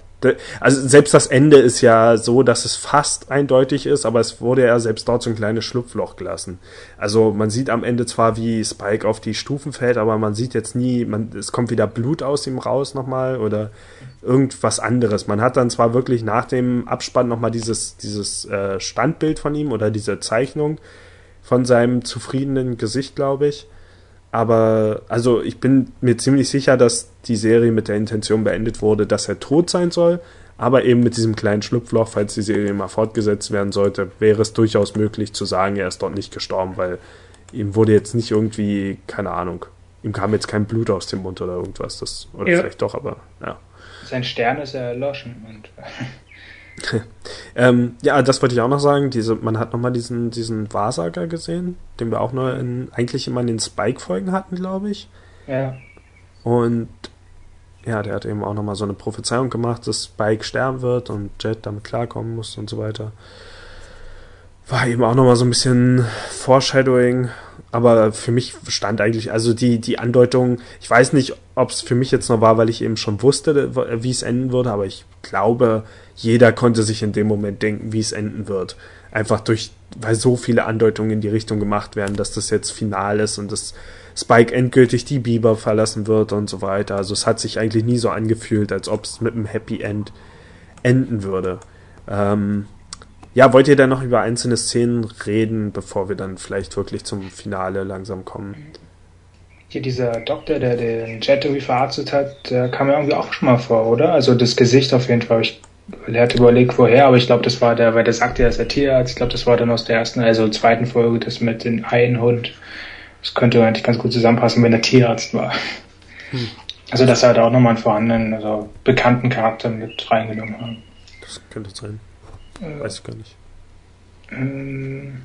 [0.60, 4.66] Also selbst das Ende ist ja so, dass es fast eindeutig ist, aber es wurde
[4.66, 6.60] ja selbst dort so ein kleines Schlupfloch gelassen.
[6.98, 10.54] Also man sieht am Ende zwar, wie Spike auf die Stufen fällt, aber man sieht
[10.54, 13.72] jetzt nie, man, es kommt wieder Blut aus ihm raus nochmal oder
[14.22, 15.28] irgendwas anderes.
[15.28, 19.72] Man hat dann zwar wirklich nach dem Abspann nochmal dieses, dieses äh, Standbild von ihm
[19.72, 20.78] oder diese Zeichnung
[21.42, 23.68] von seinem zufriedenen Gesicht, glaube ich.
[24.32, 29.06] Aber also ich bin mir ziemlich sicher, dass die Serie mit der Intention beendet wurde,
[29.06, 30.20] dass er tot sein soll.
[30.58, 34.54] Aber eben mit diesem kleinen Schlupfloch, falls die Serie mal fortgesetzt werden sollte, wäre es
[34.54, 37.00] durchaus möglich zu sagen, er ist dort nicht gestorben, weil
[37.52, 39.66] ihm wurde jetzt nicht irgendwie, keine Ahnung,
[40.04, 42.00] ihm kam jetzt kein Blut aus dem Mund oder irgendwas.
[42.00, 42.60] Das, oder Ja.
[42.60, 43.60] vielleicht doch, aber ja.
[44.06, 45.44] Sein Stern ist erloschen.
[45.50, 45.70] Und
[47.54, 49.10] Ähm, ja, das wollte ich auch noch sagen.
[49.10, 53.42] Diese, man hat nochmal diesen, diesen Wahrsager gesehen, den wir auch nur in, eigentlich immer
[53.42, 55.10] in den Spike-Folgen hatten, glaube ich.
[55.48, 55.76] ja.
[56.44, 56.90] Und
[57.86, 61.32] ja, der hat eben auch nochmal so eine Prophezeiung gemacht, dass Spike sterben wird und
[61.40, 63.12] Jet damit klarkommen muss und so weiter.
[64.68, 67.30] War eben auch nochmal so ein bisschen Foreshadowing,
[67.72, 71.96] aber für mich stand eigentlich, also die, die Andeutung, ich weiß nicht, ob es für
[71.96, 75.06] mich jetzt noch war, weil ich eben schon wusste, wie es enden würde, aber ich
[75.24, 75.84] glaube,
[76.22, 78.76] jeder konnte sich in dem Moment denken, wie es enden wird.
[79.12, 83.20] Einfach durch, weil so viele Andeutungen in die Richtung gemacht werden, dass das jetzt final
[83.20, 83.74] ist und dass
[84.16, 86.96] Spike endgültig die Biber verlassen wird und so weiter.
[86.96, 90.12] Also es hat sich eigentlich nie so angefühlt, als ob es mit einem Happy End
[90.84, 91.60] enden würde.
[92.08, 92.68] Ähm,
[93.34, 97.30] ja, wollt ihr dann noch über einzelne Szenen reden, bevor wir dann vielleicht wirklich zum
[97.30, 98.56] Finale langsam kommen?
[99.70, 103.46] Hier dieser Doktor, der den Jet irgendwie verarztet hat, der kam ja irgendwie auch schon
[103.46, 104.12] mal vor, oder?
[104.12, 105.42] Also das Gesicht auf jeden Fall.
[105.42, 105.62] Ich,
[106.08, 108.60] er hat überlegt, woher, aber ich glaube, das war der, weil der sagte, er ist
[108.60, 109.12] der Tierarzt.
[109.12, 112.54] Ich glaube, das war dann aus der ersten, also zweiten Folge, das mit dem Einhund.
[113.22, 115.54] Das könnte eigentlich ganz gut zusammenpassen, wenn der Tierarzt war.
[116.92, 120.84] Also, dass er da auch nochmal einen vorhandenen, also bekannten Charakter mit reingenommen haben.
[121.22, 122.00] Das könnte sein.
[122.62, 123.36] Äh, Weiß ich gar nicht.
[124.32, 125.22] Ähm,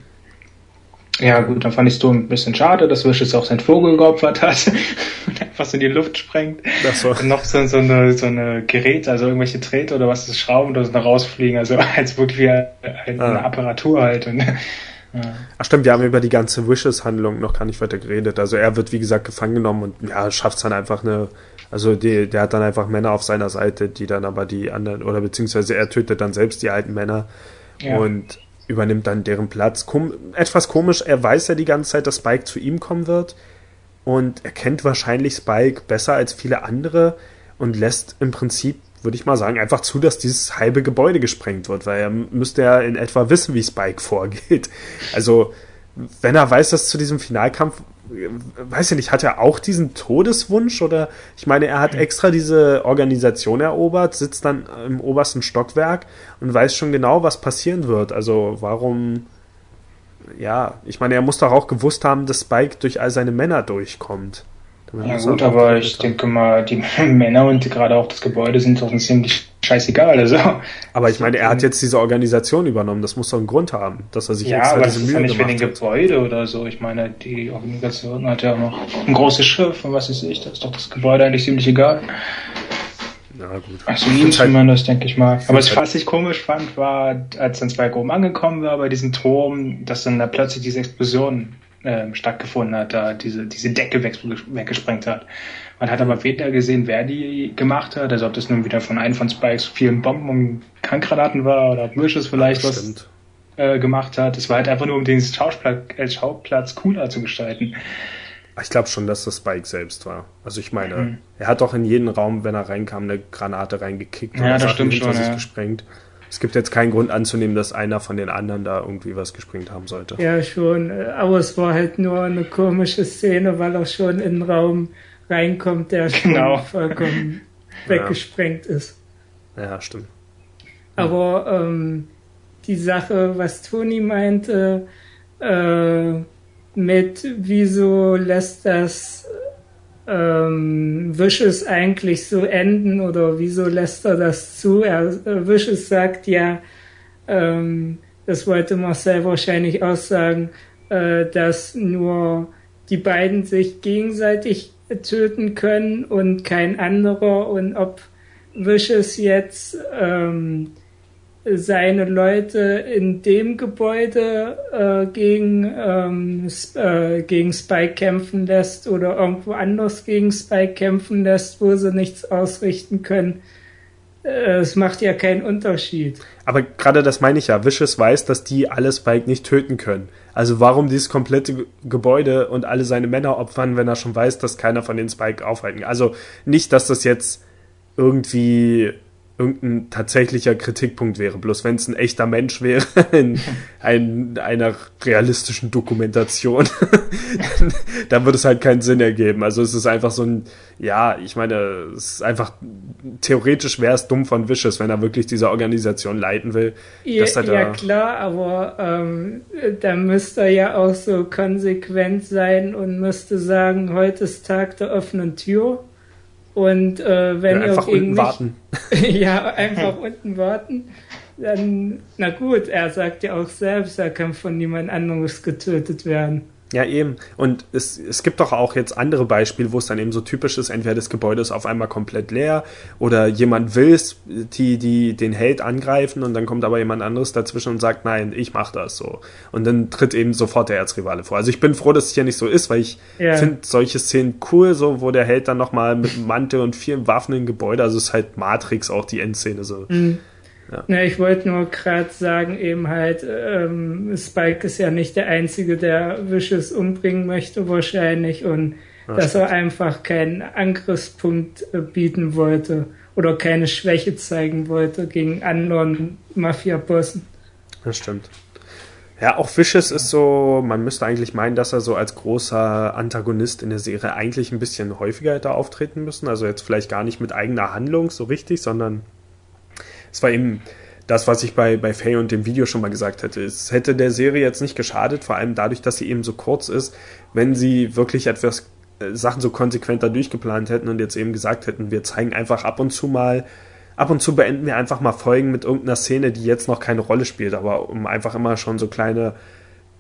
[1.19, 3.61] Ja, gut, dann fand ich es so ein bisschen schade, dass Wish jetzt auch seinen
[3.61, 4.67] Vogel geopfert hat
[5.27, 6.61] und einfach so in die Luft sprengt.
[6.83, 10.29] Das war, Und noch so, so eine, so eine Gerät, also irgendwelche Drähte oder was
[10.29, 12.67] ist Schrauben, da noch rausfliegen, also als wirklich wie ein,
[13.07, 13.41] eine Ah.
[13.47, 14.27] Apparatur halt.
[14.27, 14.57] Und, ja.
[15.57, 18.39] ach stimmt, wir haben über die ganze Wishes-Handlung noch gar nicht weiter geredet.
[18.39, 21.29] Also er wird, wie gesagt, gefangen genommen und ja, schafft es dann einfach eine,
[21.71, 25.03] also die, der hat dann einfach Männer auf seiner Seite, die dann aber die anderen,
[25.03, 27.27] oder beziehungsweise er tötet dann selbst die alten Männer
[27.81, 27.97] Ja.
[27.97, 28.39] und
[28.69, 29.87] übernimmt dann deren Platz.
[29.87, 33.37] Kom etwas komisch, er weiß ja die ganze Zeit, dass Spike zu ihm kommen wird
[34.05, 37.17] und er kennt wahrscheinlich Spike besser als viele andere
[37.59, 41.71] und lässt im Prinzip würde ich mal sagen, einfach zu, dass dieses halbe Gebäude gesprengt
[41.71, 44.69] wird, weil er müsste ja in etwa wissen, wie Spike vorgeht.
[45.15, 45.55] Also,
[46.21, 50.83] wenn er weiß, dass zu diesem Finalkampf, weiß ich nicht, hat er auch diesen Todeswunsch
[50.83, 56.07] oder ich meine, er hat extra diese Organisation erobert, sitzt dann im obersten Stockwerk
[56.41, 58.13] und weiß schon genau, was passieren wird.
[58.13, 59.27] Also, warum,
[60.39, 63.63] ja, ich meine, er muss doch auch gewusst haben, dass Spike durch all seine Männer
[63.63, 64.45] durchkommt.
[65.05, 68.97] Ja gut, aber ich denke mal, die Männer und gerade auch das Gebäude sind doch
[68.97, 70.19] ziemlich scheißegal.
[70.19, 70.39] Also.
[70.93, 73.03] Aber ich meine, er hat jetzt diese Organisation übernommen.
[73.03, 75.19] Das muss doch einen Grund haben, dass er sich ja, extra aber diese Mühe Ja,
[75.19, 76.67] aber das ist ja nicht für den Gebäude oder so.
[76.67, 80.41] Ich meine, die Organisation hat ja auch noch ein großes Schiff und was weiß ich.
[80.41, 82.01] Das ist doch das Gebäude eigentlich ziemlich egal.
[83.39, 83.81] Na gut.
[83.85, 85.41] Also ihm halt, denke ich mal.
[85.49, 89.85] Aber was ich komisch fand, war, als dann zwei oben angekommen war bei diesem Turm,
[89.85, 91.55] dass dann da plötzlich diese Explosion
[91.85, 95.27] ähm, stattgefunden hat, da diese, diese Decke weg, weggesprengt hat.
[95.79, 98.99] Man hat aber weder gesehen, wer die gemacht hat, also ob das nun wieder von
[98.99, 103.09] einem von Spikes vielen Bomben und Krankgranaten war oder ob Wishes vielleicht ja, was
[103.57, 104.39] äh, gemacht hat.
[104.39, 107.75] Es war halt einfach nur, um den Schauplatz, äh, Schauplatz cooler zu gestalten.
[108.63, 110.25] Ich glaube schon, dass das Spike selbst war.
[110.43, 111.19] Also ich meine, mhm.
[111.39, 114.71] er hat doch in jeden Raum, wenn er reinkam, eine Granate reingekickt ja, und das
[114.73, 115.35] stimmt schon, sich ja.
[115.35, 115.85] gesprengt.
[116.31, 119.71] Es gibt jetzt keinen Grund anzunehmen, dass einer von den anderen da irgendwie was gesprengt
[119.71, 120.17] haben sollte.
[120.19, 120.91] Ja, schon.
[120.91, 124.89] Aber es war halt nur eine komische Szene, weil er schon in den Raum
[125.29, 126.59] reinkommt, der genau.
[126.59, 127.43] vollkommen
[127.87, 128.99] weggesprengt ist.
[129.57, 130.07] Ja, stimmt.
[130.97, 132.09] Aber ähm,
[132.67, 134.87] die Sache, was Toni meinte,
[135.41, 136.13] äh,
[136.75, 139.27] mit wieso lässt das
[140.07, 144.83] ähm, Wishes eigentlich so enden oder wieso lässt er das zu?
[144.83, 146.61] Er, äh, Wishes sagt ja,
[147.29, 150.51] ähm, das wollte Marcel wahrscheinlich aussagen,
[150.89, 152.49] äh, dass nur
[152.89, 154.73] die beiden sich gegenseitig
[155.03, 158.01] töten können und kein anderer und ob
[158.55, 160.73] Wishes jetzt ähm,
[161.55, 169.53] seine Leute in dem Gebäude äh, gegen, ähm, äh, gegen Spike kämpfen lässt oder irgendwo
[169.53, 173.43] anders gegen Spike kämpfen lässt, wo sie nichts ausrichten können.
[174.27, 176.19] Es macht ja keinen Unterschied.
[176.45, 177.65] Aber gerade das meine ich ja.
[177.65, 180.09] Vicious weiß, dass die alle Spike nicht töten können.
[180.35, 184.59] Also warum dieses komplette Gebäude und alle seine Männer opfern, wenn er schon weiß, dass
[184.59, 185.89] keiner von den Spike aufhalten kann.
[185.89, 187.45] Also nicht, dass das jetzt
[187.97, 188.95] irgendwie
[189.39, 191.37] irgendein tatsächlicher Kritikpunkt wäre.
[191.37, 193.39] Bloß wenn es ein echter Mensch wäre, in,
[193.81, 194.75] ein, einer
[195.05, 196.67] realistischen Dokumentation,
[198.09, 199.43] dann würde es halt keinen Sinn ergeben.
[199.43, 200.45] Also es ist einfach so ein,
[200.79, 201.55] ja, ich meine,
[201.95, 202.53] es ist einfach,
[203.21, 206.73] theoretisch wäre es dumm von Wishes, wenn er wirklich diese Organisation leiten will.
[207.05, 209.43] Ja, ja klar, aber ähm,
[209.81, 214.93] da müsste er ja auch so konsequent sein und müsste sagen, heute ist Tag der
[214.93, 215.85] offenen Tür
[216.57, 218.57] und äh, wenn ja, ihr gegen mich, warten.
[219.11, 220.85] ja, einfach unten warten.
[221.37, 226.45] Dann, na gut, er sagt ja auch selbst, er kann von niemand anderes getötet werden.
[226.73, 227.17] Ja, eben.
[227.37, 230.59] Und es, es gibt doch auch jetzt andere Beispiele, wo es dann eben so typisch
[230.59, 232.65] ist, entweder das Gebäude ist auf einmal komplett leer
[232.99, 233.97] oder jemand will
[234.27, 238.33] die, die den Held angreifen und dann kommt aber jemand anderes dazwischen und sagt, nein,
[238.35, 239.21] ich mach das so.
[239.53, 241.37] Und dann tritt eben sofort der Erzrivale vor.
[241.37, 243.37] Also ich bin froh, dass es hier nicht so ist, weil ich ja.
[243.37, 247.35] finde solche Szenen cool, so wo der Held dann nochmal mit Mantel und vielen Waffen
[247.35, 249.87] im Gebäude, also es ist halt Matrix auch die Endszene so.
[249.89, 250.19] Mhm.
[250.71, 250.85] Ja.
[250.89, 255.77] ja ich wollte nur gerade sagen, eben halt, ähm, Spike ist ja nicht der Einzige,
[255.77, 258.75] der Wishes umbringen möchte wahrscheinlich und
[259.07, 259.45] das dass stimmt.
[259.45, 267.27] er einfach keinen Angriffspunkt äh, bieten wollte oder keine Schwäche zeigen wollte gegen anderen Mafia-Bossen.
[267.85, 268.29] Das stimmt.
[269.21, 273.63] Ja, auch Vicious ist so, man müsste eigentlich meinen, dass er so als großer Antagonist
[273.63, 276.29] in der Serie eigentlich ein bisschen häufiger hätte auftreten müssen.
[276.29, 279.03] Also jetzt vielleicht gar nicht mit eigener Handlung so richtig, sondern
[280.17, 280.63] es war eben
[281.07, 283.45] das, was ich bei, bei Faye und dem Video schon mal gesagt hätte.
[283.45, 286.71] Es hätte der Serie jetzt nicht geschadet, vor allem dadurch, dass sie eben so kurz
[286.71, 286.97] ist,
[287.35, 291.91] wenn sie wirklich etwas äh, Sachen so konsequenter durchgeplant hätten und jetzt eben gesagt hätten,
[291.91, 293.45] wir zeigen einfach ab und zu mal,
[293.95, 297.03] ab und zu beenden wir einfach mal Folgen mit irgendeiner Szene, die jetzt noch keine
[297.03, 299.35] Rolle spielt, aber um einfach immer schon so kleine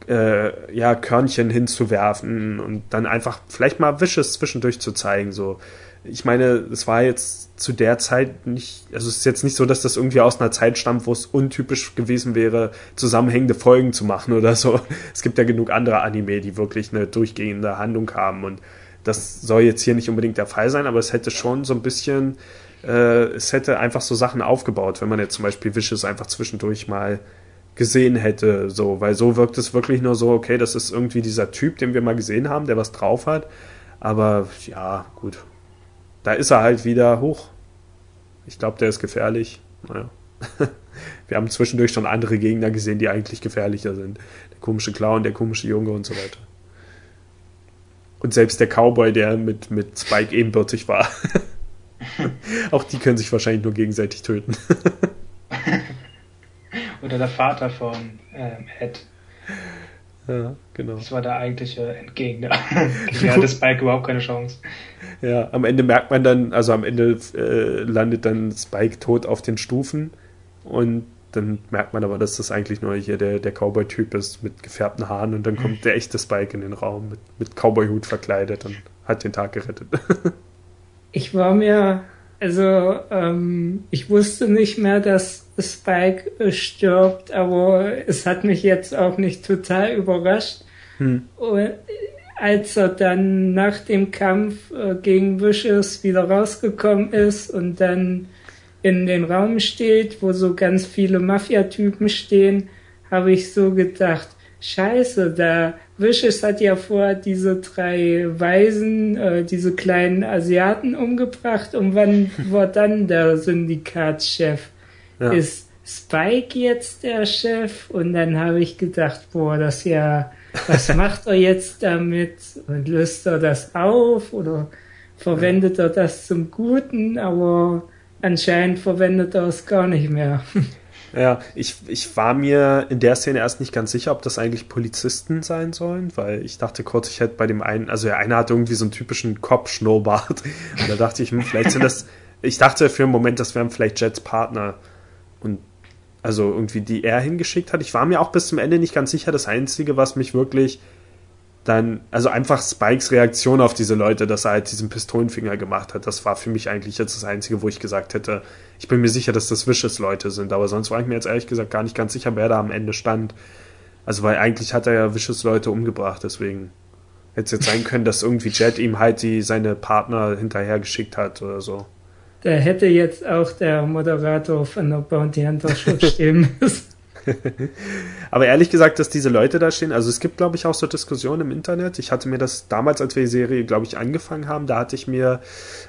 [0.08, 5.58] äh, ja, Körnchen hinzuwerfen und dann einfach vielleicht mal Wisches zwischendurch zu zeigen, so
[6.08, 9.64] ich meine, es war jetzt zu der Zeit nicht, also es ist jetzt nicht so,
[9.64, 14.04] dass das irgendwie aus einer Zeit stammt, wo es untypisch gewesen wäre, zusammenhängende Folgen zu
[14.04, 14.80] machen oder so.
[15.14, 18.60] Es gibt ja genug andere Anime, die wirklich eine durchgehende Handlung haben und
[19.04, 21.80] das soll jetzt hier nicht unbedingt der Fall sein, aber es hätte schon so ein
[21.80, 22.36] bisschen,
[22.84, 26.88] äh, es hätte einfach so Sachen aufgebaut, wenn man jetzt zum Beispiel Wishes einfach zwischendurch
[26.88, 27.20] mal
[27.76, 31.50] gesehen hätte, so, weil so wirkt es wirklich nur so, okay, das ist irgendwie dieser
[31.52, 33.46] Typ, den wir mal gesehen haben, der was drauf hat,
[34.00, 35.38] aber ja, gut,
[36.26, 37.50] da ist er halt wieder hoch.
[38.46, 39.60] Ich glaube, der ist gefährlich.
[39.86, 40.10] Naja.
[41.28, 44.18] Wir haben zwischendurch schon andere Gegner gesehen, die eigentlich gefährlicher sind.
[44.50, 46.38] Der komische Clown, der komische Junge und so weiter.
[48.18, 51.08] Und selbst der Cowboy, der mit, mit Spike ebenbürtig war.
[52.72, 54.56] Auch die können sich wahrscheinlich nur gegenseitig töten.
[57.02, 59.06] Oder der Vater von ähm, Ed.
[60.28, 60.96] Ja, genau.
[60.96, 62.50] Das war der eigentliche Entgegner.
[63.22, 64.58] Der hatte Spike überhaupt keine Chance.
[65.22, 69.40] Ja, am Ende merkt man dann, also am Ende äh, landet dann Spike tot auf
[69.40, 70.10] den Stufen
[70.64, 74.62] und dann merkt man aber, dass das eigentlich nur hier der, der Cowboy-Typ ist mit
[74.62, 78.64] gefärbten Haaren und dann kommt der echte Spike in den Raum mit, mit Cowboy-Hut verkleidet
[78.64, 79.88] und hat den Tag gerettet.
[81.12, 82.04] Ich war mir,
[82.40, 88.94] also ähm, ich wusste nicht mehr, dass Spike äh, stirbt, aber es hat mich jetzt
[88.94, 90.62] auch nicht total überrascht.
[90.98, 91.22] Hm.
[91.36, 91.70] Und
[92.36, 98.28] als er dann nach dem Kampf äh, gegen Vicious wieder rausgekommen ist und dann
[98.82, 102.68] in den Raum steht, wo so ganz viele Mafia-Typen stehen,
[103.10, 104.28] habe ich so gedacht,
[104.66, 111.94] scheiße, da Vicious hat ja vor diese drei Weisen, äh, diese kleinen Asiaten umgebracht und
[111.94, 114.70] wann war dann der Syndikatschef?
[115.20, 115.30] Ja.
[115.30, 117.88] Ist Spike jetzt der Chef?
[117.90, 120.32] Und dann habe ich gedacht, boah, das ja,
[120.66, 122.36] was macht er jetzt damit?
[122.66, 124.68] Und löst er das auf oder
[125.16, 127.18] verwendet er das zum Guten?
[127.18, 127.84] Aber
[128.20, 130.42] anscheinend verwendet er es gar nicht mehr.
[131.16, 134.68] Ja, ich, ich war mir in der Szene erst nicht ganz sicher, ob das eigentlich
[134.68, 138.36] Polizisten sein sollen, weil ich dachte kurz, ich hätte bei dem einen, also der eine
[138.36, 140.42] hat irgendwie so einen typischen Cop-Schnurrbart.
[140.80, 142.06] Und da dachte ich, hm, vielleicht sind das,
[142.42, 144.74] ich dachte für einen Moment, das wären vielleicht Jets Partner.
[145.40, 145.58] Und
[146.22, 147.80] also irgendwie, die er hingeschickt hat.
[147.80, 149.32] Ich war mir auch bis zum Ende nicht ganz sicher.
[149.32, 150.80] Das Einzige, was mich wirklich
[151.68, 156.06] dann, also einfach Spikes Reaktion auf diese Leute, dass er halt diesen Pistolenfinger gemacht hat,
[156.06, 158.42] das war für mich eigentlich jetzt das Einzige, wo ich gesagt hätte,
[158.78, 161.46] ich bin mir sicher, dass das Vicious-Leute sind, aber sonst war ich mir jetzt ehrlich
[161.46, 163.34] gesagt gar nicht ganz sicher, wer da am Ende stand.
[164.04, 166.70] Also, weil eigentlich hat er ja Vicious-Leute umgebracht, deswegen
[167.34, 171.42] hätte es jetzt sein können, dass irgendwie Jet ihm halt die, seine Partner hinterhergeschickt hat
[171.42, 171.86] oder so.
[172.42, 176.95] Da hätte jetzt auch der Moderator von der Bounty Hunter Show stehen müssen.
[178.30, 180.86] Aber ehrlich gesagt, dass diese Leute da stehen, also es gibt, glaube ich, auch so
[180.86, 181.98] Diskussionen im Internet.
[181.98, 184.96] Ich hatte mir das damals, als wir die Serie, glaube ich, angefangen haben, da hatte
[184.96, 185.40] ich mir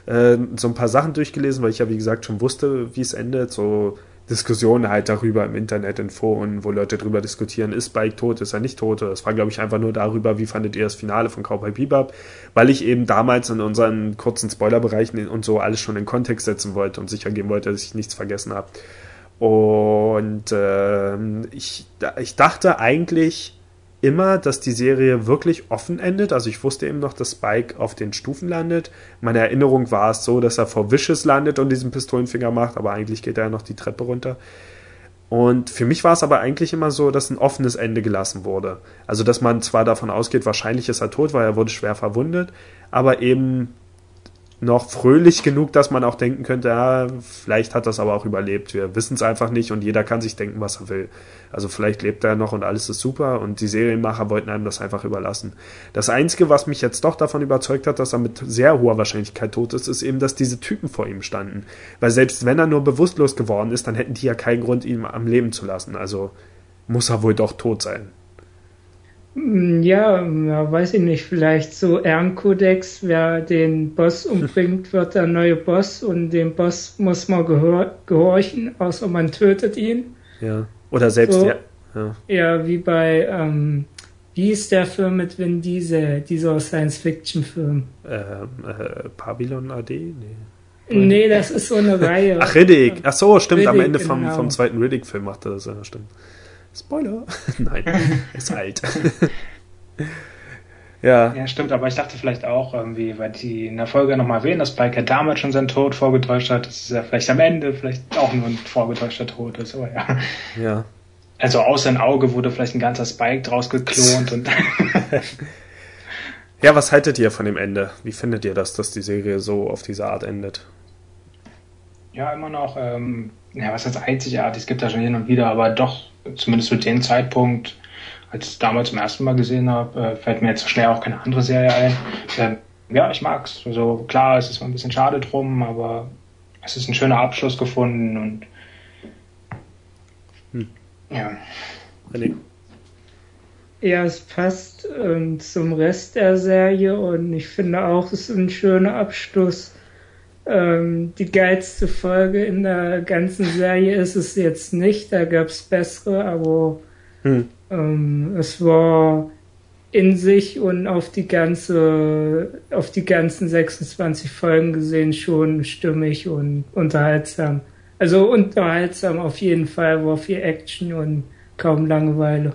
[0.05, 3.13] äh, so ein paar Sachen durchgelesen, weil ich ja, wie gesagt, schon wusste, wie es
[3.13, 3.51] endet.
[3.51, 3.97] So
[4.29, 8.53] Diskussionen halt darüber im Internet, in Foren, wo Leute darüber diskutieren, ist Spike tot, ist
[8.53, 9.01] er nicht tot.
[9.01, 12.13] Das war, glaube ich, einfach nur darüber, wie fandet ihr das Finale von Cowboy Bebop,
[12.53, 16.75] weil ich eben damals in unseren kurzen Spoilerbereichen und so alles schon in Kontext setzen
[16.75, 18.67] wollte und sicher gehen wollte, dass ich nichts vergessen habe.
[19.39, 21.85] Und ähm, ich,
[22.19, 23.57] ich dachte eigentlich
[24.01, 26.33] immer, dass die Serie wirklich offen endet.
[26.33, 28.91] Also ich wusste eben noch, dass Spike auf den Stufen landet.
[29.21, 32.91] Meine Erinnerung war es so, dass er vor Vicious landet und diesen Pistolenfinger macht, aber
[32.91, 34.37] eigentlich geht er ja noch die Treppe runter.
[35.29, 38.79] Und für mich war es aber eigentlich immer so, dass ein offenes Ende gelassen wurde.
[39.07, 42.53] Also dass man zwar davon ausgeht, wahrscheinlich ist er tot, weil er wurde schwer verwundet,
[42.91, 43.73] aber eben
[44.59, 48.73] noch fröhlich genug, dass man auch denken könnte, ja, vielleicht hat das aber auch überlebt.
[48.73, 51.09] Wir wissen es einfach nicht und jeder kann sich denken, was er will.
[51.51, 54.81] Also vielleicht lebt er noch und alles ist super und die Serienmacher wollten einem das
[54.81, 55.53] einfach überlassen.
[55.93, 59.51] Das Einzige, was mich jetzt doch davon überzeugt hat, dass er mit sehr hoher Wahrscheinlichkeit
[59.51, 61.65] tot ist, ist eben, dass diese Typen vor ihm standen.
[61.99, 65.05] Weil selbst wenn er nur bewusstlos geworden ist, dann hätten die ja keinen Grund, ihn
[65.05, 65.95] am Leben zu lassen.
[65.95, 66.31] Also
[66.87, 68.09] muss er wohl doch tot sein.
[69.39, 75.55] Ja, ja, weiß ich nicht, vielleicht so Ehrenkodex, wer den Boss umbringt, wird der neue
[75.55, 80.15] Boss und dem Boss muss man gehor gehorchen, außer man tötet ihn.
[80.41, 80.67] Ja.
[80.89, 81.47] Oder selbst, So.
[81.47, 81.55] ja.
[81.93, 82.15] ja.
[82.27, 83.85] Ja, wie bei, ähm,
[84.33, 87.83] wie ist der Film mit Vin Diesel, dieser Science-Fiction-Film?
[88.09, 89.93] Ähm, äh, Babylon AD?
[89.93, 90.15] Nee.
[90.89, 92.37] Nee, das ist so eine Reihe.
[92.39, 93.01] Ach, Riddick.
[93.03, 93.67] Ach so, stimmt.
[93.67, 94.35] am Riddick, Ende vom, genau.
[94.35, 96.09] vom zweiten Riddick-Film macht er das ja, stimmt.
[96.77, 97.23] Spoiler.
[97.57, 97.83] Nein,
[98.33, 98.81] ist alt.
[101.01, 104.39] ja, Ja, stimmt, aber ich dachte vielleicht auch irgendwie, weil die in der Folge nochmal
[104.39, 107.39] erwähnen, dass Spike ja damals schon seinen Tod vorgetäuscht hat, dass es ja vielleicht am
[107.39, 110.05] Ende vielleicht auch nur ein vorgetäuschter Tod ist, aber ja.
[110.61, 110.85] ja.
[111.39, 114.49] Also aus sein Auge wurde vielleicht ein ganzer Spike draus geklont und
[116.61, 117.91] Ja, was haltet ihr von dem Ende?
[118.03, 120.65] Wie findet ihr das, dass die Serie so auf diese Art endet?
[122.17, 125.47] ja, immer noch, ähm, ja, was heißt einzigartig, es gibt da schon hin und wieder,
[125.47, 126.05] aber doch,
[126.35, 127.75] zumindest zu dem Zeitpunkt,
[128.31, 130.87] als ich es damals zum ersten Mal gesehen habe, äh, fällt mir jetzt so schnell
[130.87, 131.97] auch keine andere Serie ein.
[132.37, 132.57] Ähm,
[132.89, 133.61] ja, ich mag's.
[133.65, 136.09] Also klar, es ist mal ein bisschen schade drum, aber
[136.61, 138.45] es ist ein schöner Abschluss gefunden und
[140.53, 140.67] Hm.
[141.09, 141.31] ja.
[142.13, 142.33] René?
[143.81, 148.49] Ja, es passt ähm, zum Rest der Serie und ich finde auch, es ist ein
[148.49, 149.75] schöner Abschluss.
[150.49, 155.11] Ähm, die geilste Folge in der ganzen Serie ist es jetzt nicht.
[155.11, 156.79] Da gab es bessere, aber
[157.23, 157.47] hm.
[157.69, 159.29] ähm, es war
[159.91, 166.65] in sich und auf die ganze, auf die ganzen 26 Folgen gesehen schon stimmig und
[166.73, 167.61] unterhaltsam.
[167.99, 171.23] Also unterhaltsam auf jeden Fall, war viel Action und
[171.57, 172.53] kaum Langeweile.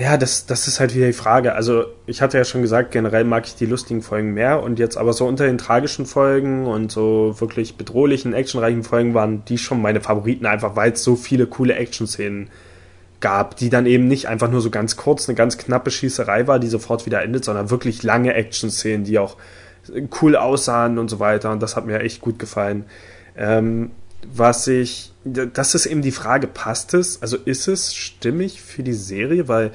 [0.00, 1.52] Ja, das, das ist halt wieder die Frage.
[1.54, 4.96] Also, ich hatte ja schon gesagt, generell mag ich die lustigen Folgen mehr und jetzt
[4.96, 9.82] aber so unter den tragischen Folgen und so wirklich bedrohlichen, actionreichen Folgen waren die schon
[9.82, 12.48] meine Favoriten, einfach weil es so viele coole Action-Szenen
[13.20, 16.58] gab, die dann eben nicht einfach nur so ganz kurz eine ganz knappe Schießerei war,
[16.58, 19.36] die sofort wieder endet, sondern wirklich lange Action-Szenen, die auch
[20.22, 21.50] cool aussahen und so weiter.
[21.52, 22.86] Und das hat mir echt gut gefallen.
[23.36, 23.90] Ähm,
[24.32, 27.20] was ich, das ist eben die Frage, passt es?
[27.22, 29.48] Also ist es stimmig für die Serie?
[29.48, 29.70] Weil,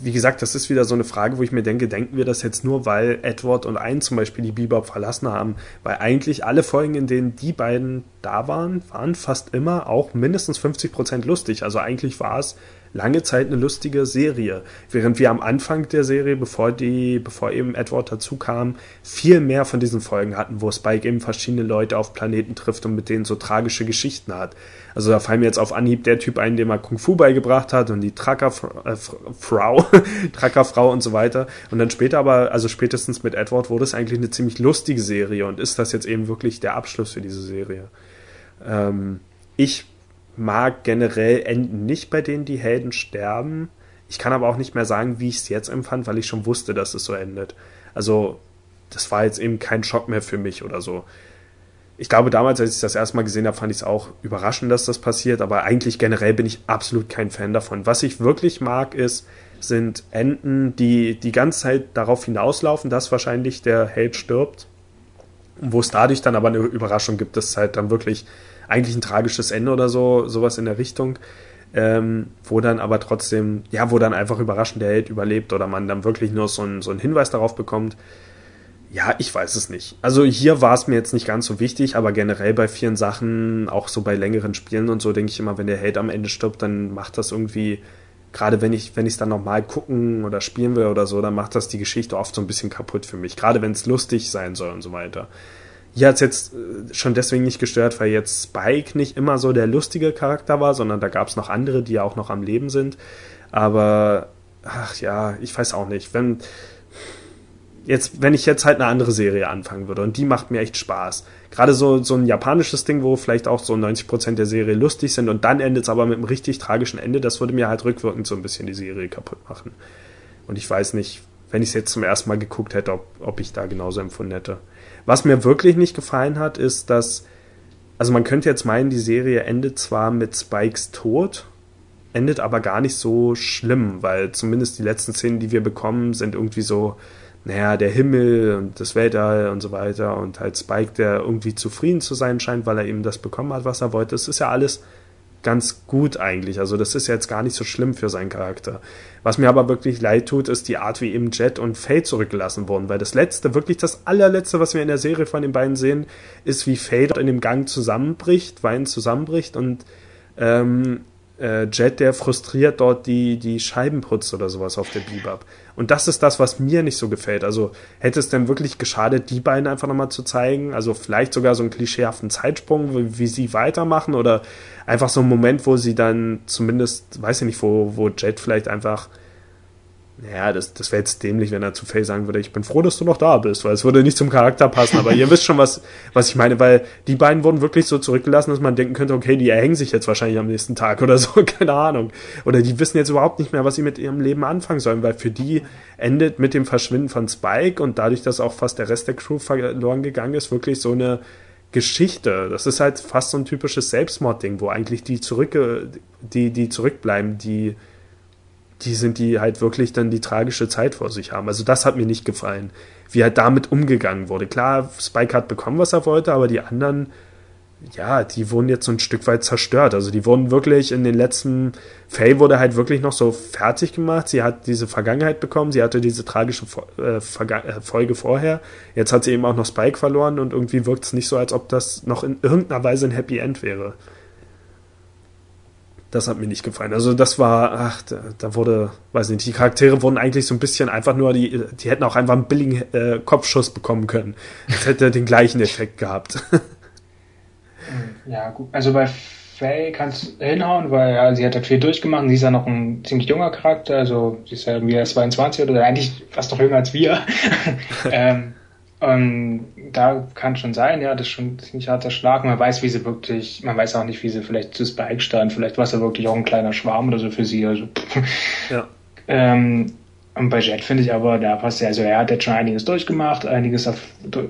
[0.00, 2.42] wie gesagt, das ist wieder so eine Frage, wo ich mir denke, denken wir das
[2.42, 5.56] jetzt nur, weil Edward und ein zum Beispiel die Bebop verlassen haben?
[5.82, 10.58] Weil eigentlich alle Folgen, in denen die beiden da waren, waren fast immer auch mindestens
[10.58, 11.64] 50 Prozent lustig.
[11.64, 12.56] Also eigentlich war es
[12.94, 14.62] lange Zeit eine lustige Serie.
[14.90, 19.64] Während wir am Anfang der Serie, bevor die, bevor eben Edward dazu kam, viel mehr
[19.64, 23.24] von diesen Folgen hatten, wo Spike eben verschiedene Leute auf Planeten trifft und mit denen
[23.24, 24.54] so tragische Geschichten hat.
[24.94, 27.72] Also da fallen mir jetzt auf Anhieb der Typ ein, dem er Kung Fu beigebracht
[27.72, 31.48] hat und die Truckerfrau, äh, Truckerfrau und so weiter.
[31.72, 35.46] Und dann später aber, also spätestens mit Edward wurde es eigentlich eine ziemlich lustige Serie
[35.46, 37.88] und ist das jetzt eben wirklich der Abschluss für diese Serie.
[38.64, 39.18] Ähm,
[39.56, 39.86] ich
[40.36, 43.68] mag generell enden nicht, bei denen die Helden sterben.
[44.08, 46.46] Ich kann aber auch nicht mehr sagen, wie ich es jetzt empfand, weil ich schon
[46.46, 47.54] wusste, dass es so endet.
[47.94, 48.38] Also,
[48.90, 51.04] das war jetzt eben kein Schock mehr für mich oder so.
[51.96, 54.70] Ich glaube, damals, als ich das erste Mal gesehen habe, fand ich es auch überraschend,
[54.70, 57.86] dass das passiert, aber eigentlich generell bin ich absolut kein Fan davon.
[57.86, 59.26] Was ich wirklich mag, ist,
[59.60, 64.66] sind Enden, die die ganze Zeit darauf hinauslaufen, dass wahrscheinlich der Held stirbt.
[65.60, 68.26] Wo es dadurch dann aber eine Überraschung gibt, dass es halt dann wirklich
[68.68, 71.18] eigentlich ein tragisches Ende oder so, sowas in der Richtung.
[71.76, 75.88] Ähm, wo dann aber trotzdem, ja, wo dann einfach überraschend der Held überlebt oder man
[75.88, 77.96] dann wirklich nur so, ein, so einen Hinweis darauf bekommt.
[78.92, 79.96] Ja, ich weiß es nicht.
[80.00, 83.68] Also hier war es mir jetzt nicht ganz so wichtig, aber generell bei vielen Sachen,
[83.68, 86.28] auch so bei längeren Spielen und so, denke ich immer, wenn der Held am Ende
[86.28, 87.82] stirbt, dann macht das irgendwie,
[88.32, 91.34] gerade wenn ich, wenn ich es dann nochmal gucken oder spielen will oder so, dann
[91.34, 93.34] macht das die Geschichte oft so ein bisschen kaputt für mich.
[93.34, 95.26] Gerade wenn es lustig sein soll und so weiter.
[95.94, 99.52] Hier hat es jetzt äh, schon deswegen nicht gestört, weil jetzt Spike nicht immer so
[99.52, 102.42] der lustige Charakter war, sondern da gab es noch andere, die ja auch noch am
[102.42, 102.98] Leben sind.
[103.52, 104.28] Aber,
[104.64, 106.12] ach ja, ich weiß auch nicht.
[106.12, 106.38] Wenn,
[107.86, 110.76] jetzt, wenn ich jetzt halt eine andere Serie anfangen würde und die macht mir echt
[110.76, 111.24] Spaß.
[111.50, 115.28] Gerade so, so ein japanisches Ding, wo vielleicht auch so 90% der Serie lustig sind
[115.28, 118.26] und dann endet es aber mit einem richtig tragischen Ende, das würde mir halt rückwirkend
[118.26, 119.72] so ein bisschen die Serie kaputt machen.
[120.46, 123.38] Und ich weiß nicht, wenn ich es jetzt zum ersten Mal geguckt hätte, ob, ob
[123.38, 124.58] ich da genauso empfunden hätte.
[125.06, 127.26] Was mir wirklich nicht gefallen hat, ist, dass,
[127.98, 131.46] also man könnte jetzt meinen, die Serie endet zwar mit Spikes Tod,
[132.12, 136.34] endet aber gar nicht so schlimm, weil zumindest die letzten Szenen, die wir bekommen, sind
[136.34, 136.96] irgendwie so,
[137.44, 142.00] naja, der Himmel und das Weltall und so weiter und halt Spike, der irgendwie zufrieden
[142.00, 144.14] zu sein scheint, weil er eben das bekommen hat, was er wollte.
[144.14, 144.82] Es ist ja alles
[145.44, 146.58] ganz gut eigentlich.
[146.58, 148.80] Also das ist jetzt gar nicht so schlimm für seinen Charakter.
[149.22, 152.68] Was mir aber wirklich leid tut, ist die Art, wie eben Jet und Faye zurückgelassen
[152.68, 155.76] wurden, weil das letzte, wirklich das allerletzte, was wir in der Serie von den beiden
[155.76, 156.06] sehen,
[156.44, 159.84] ist, wie Faye dort in dem Gang zusammenbricht, Wein zusammenbricht und
[160.36, 161.02] ähm,
[161.38, 165.44] äh, Jet, der frustriert dort die, die Scheiben putzt oder sowas auf der Bebop.
[165.76, 167.42] Und das ist das, was mir nicht so gefällt.
[167.42, 170.72] Also hätte es denn wirklich geschadet, die beiden einfach nochmal zu zeigen?
[170.72, 174.42] Also vielleicht sogar so einen klischeehaften Zeitsprung, wie, wie sie weitermachen oder
[174.86, 178.68] einfach so ein Moment, wo sie dann zumindest, weiß ich nicht, wo, wo Jet vielleicht
[178.68, 179.08] einfach
[180.22, 182.82] ja, das, das wäre jetzt dämlich, wenn er zu Faye sagen würde, ich bin froh,
[182.82, 184.96] dass du noch da bist, weil es würde nicht zum Charakter passen.
[184.98, 188.50] Aber ihr wisst schon, was, was ich meine, weil die beiden wurden wirklich so zurückgelassen,
[188.50, 191.42] dass man denken könnte, okay, die erhängen sich jetzt wahrscheinlich am nächsten Tag oder so,
[191.58, 192.12] keine Ahnung.
[192.44, 195.14] Oder die wissen jetzt überhaupt nicht mehr, was sie mit ihrem Leben anfangen sollen, weil
[195.14, 195.62] für die
[195.96, 199.40] endet mit dem Verschwinden von Spike und dadurch, dass auch fast der Rest der Crew
[199.40, 201.20] verloren gegangen ist, wirklich so eine
[201.72, 202.50] Geschichte.
[202.50, 205.58] Das ist halt fast so ein typisches Selbstmordding, wo eigentlich die zurück,
[206.20, 207.74] die, die zurückbleiben, die,
[208.84, 211.48] die sind, die halt wirklich dann die tragische Zeit vor sich haben.
[211.48, 212.70] Also das hat mir nicht gefallen,
[213.10, 214.46] wie halt damit umgegangen wurde.
[214.46, 217.08] Klar, Spike hat bekommen, was er wollte, aber die anderen,
[217.96, 219.94] ja, die wurden jetzt so ein Stück weit zerstört.
[219.94, 221.72] Also die wurden wirklich in den letzten,
[222.08, 224.28] Faye wurde halt wirklich noch so fertig gemacht.
[224.28, 226.66] Sie hat diese Vergangenheit bekommen, sie hatte diese tragische
[226.98, 228.60] äh, äh, Folge vorher.
[228.94, 231.52] Jetzt hat sie eben auch noch Spike verloren und irgendwie wirkt es nicht so, als
[231.52, 233.94] ob das noch in irgendeiner Weise ein Happy End wäre
[236.14, 236.92] Das hat mir nicht gefallen.
[236.92, 240.60] Also das war, ach, da, da wurde, weiß nicht, die Charaktere wurden eigentlich so ein
[240.60, 244.36] bisschen einfach nur, die, die hätten auch einfach einen billigen äh, Kopfschuss bekommen können.
[244.68, 246.42] Das hätte den gleichen Effekt gehabt.
[248.26, 248.70] Ja, gut.
[248.72, 252.26] Also bei Faye kann es hinhauen, weil ja, sie hat halt viel durchgemacht.
[252.28, 255.68] Sie ist ja noch ein ziemlich junger Charakter, also sie ist ja irgendwie erst 22
[255.68, 257.20] oder eigentlich fast noch jünger als wir.
[258.10, 258.54] ähm,
[259.04, 262.44] und da kann schon sein, ja, das ist schon ein ziemlich harter Schlag.
[262.44, 265.52] Man weiß, wie sie wirklich, man weiß auch nicht, wie sie vielleicht zu Spike stand.
[265.52, 267.66] Vielleicht war es ja wirklich auch ein kleiner Schwarm oder so für sie.
[267.66, 267.88] Also,
[268.70, 268.88] ja.
[269.28, 269.92] ähm,
[270.34, 272.84] und bei Jet finde ich aber, da passt ja, also er hat jetzt schon einiges
[272.84, 274.00] durchgemacht, einiges auf,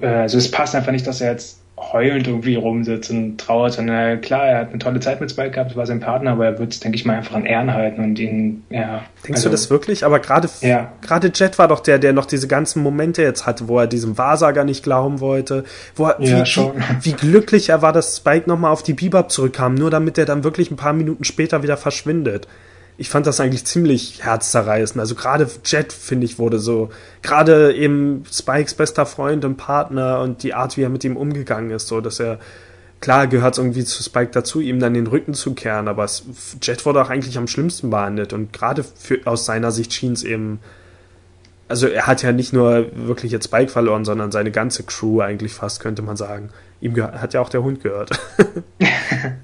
[0.01, 4.21] äh, also es passt einfach nicht, dass er jetzt heulend irgendwie rumsitzt und trauert, sondern
[4.21, 6.59] klar, er hat eine tolle Zeit mit Spike gehabt, das war sein Partner, aber er
[6.59, 9.03] wird es, denke ich mal, einfach an Ehren halten und ihn, ja.
[9.25, 10.05] Denkst also, du das wirklich?
[10.05, 10.93] Aber gerade ja.
[11.03, 14.17] gerade Jet war doch der, der noch diese ganzen Momente jetzt hatte, wo er diesem
[14.19, 15.65] Wahrsager nicht glauben wollte,
[15.97, 16.77] wo er, ja, wie, schon.
[17.01, 20.27] wie, wie glücklich er war, dass Spike nochmal auf die Bebop zurückkam, nur damit er
[20.27, 22.47] dann wirklich ein paar Minuten später wieder verschwindet
[22.97, 25.01] ich fand das eigentlich ziemlich herzzerreißend.
[25.01, 26.91] Also gerade Jet, finde ich, wurde so,
[27.23, 31.71] gerade eben Spikes bester Freund und Partner und die Art, wie er mit ihm umgegangen
[31.71, 32.39] ist, so, dass er,
[33.01, 36.25] klar gehört es irgendwie zu Spike dazu, ihm dann den Rücken zu kehren, aber es,
[36.63, 40.23] Jet wurde auch eigentlich am schlimmsten behandelt und gerade für, aus seiner Sicht schien es
[40.23, 40.61] eben,
[41.67, 45.53] also er hat ja nicht nur wirklich jetzt Spike verloren, sondern seine ganze Crew eigentlich
[45.53, 46.51] fast, könnte man sagen.
[46.81, 48.11] Ihm hat ja auch der Hund gehört.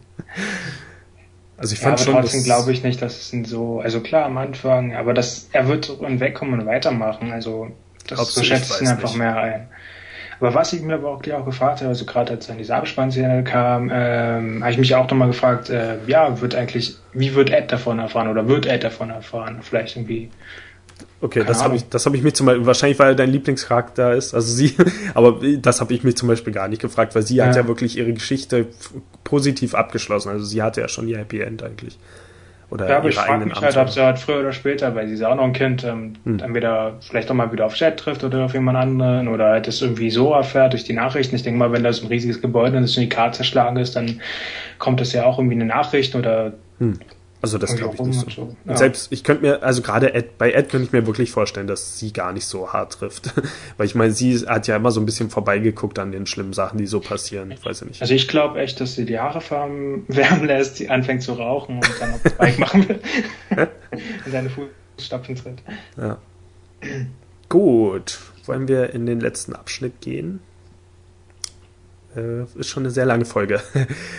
[1.60, 4.24] Also ich fand ja, aber trotzdem glaube ich nicht, dass es ihn so, also klar
[4.24, 7.32] am Anfang, aber das, er wird so wegkommen und weitermachen.
[7.32, 7.70] Also
[8.06, 9.18] das so schätze ich ihn einfach nicht.
[9.18, 9.68] mehr ein.
[10.40, 13.44] Aber was ich mir aber auch, auch gefragt habe, also gerade als dann diese Abspannszene
[13.44, 17.70] kam, ähm, habe ich mich auch nochmal gefragt, äh, ja, wird eigentlich, wie wird Ed
[17.70, 19.58] davon erfahren oder wird Ed davon erfahren?
[19.60, 20.30] Vielleicht irgendwie
[21.22, 24.14] Okay, das habe ich, das habe ich mich zum Beispiel, wahrscheinlich weil er dein Lieblingscharakter
[24.14, 24.74] ist, also sie,
[25.14, 27.46] aber das habe ich mich zum Beispiel gar nicht gefragt, weil sie ja.
[27.46, 28.66] hat ja wirklich ihre Geschichte
[29.22, 31.98] positiv abgeschlossen, also sie hatte ja schon ihr Happy End eigentlich.
[32.70, 35.14] Oder ja, aber ich frage mich halt, ob sie halt früher oder später, weil sie
[35.14, 36.38] ist ja auch noch ein Kind, ähm, hm.
[36.38, 39.82] entweder vielleicht auch mal wieder auf Chat trifft oder auf jemand anderen oder halt das
[39.82, 41.34] irgendwie so erfährt durch die Nachrichten.
[41.34, 44.20] Ich denke mal, wenn das ein riesiges Gebäude und die Karte zerschlagen ist, dann
[44.78, 46.98] kommt das ja auch irgendwie eine Nachricht oder hm.
[47.42, 48.54] Also das glaube ich nicht so.
[48.66, 48.76] Ja.
[48.76, 51.98] Selbst, ich könnte mir, also gerade Ed, bei Ed könnte ich mir wirklich vorstellen, dass
[51.98, 53.32] sie gar nicht so hart trifft.
[53.78, 56.78] Weil ich meine, sie hat ja immer so ein bisschen vorbeigeguckt an den schlimmen Sachen,
[56.78, 57.50] die so passieren.
[57.50, 58.02] Ich weiß ja nicht.
[58.02, 60.06] Also ich glaube echt, dass sie die Haare wärmen
[60.46, 63.00] lässt, sie anfängt zu rauchen und dann auf das Bike machen will.
[64.26, 65.62] in seine Fußstapfen tritt.
[65.96, 66.18] Ja.
[67.48, 68.18] Gut.
[68.44, 70.40] Wollen wir in den letzten Abschnitt gehen?
[72.14, 73.62] Äh, ist schon eine sehr lange Folge.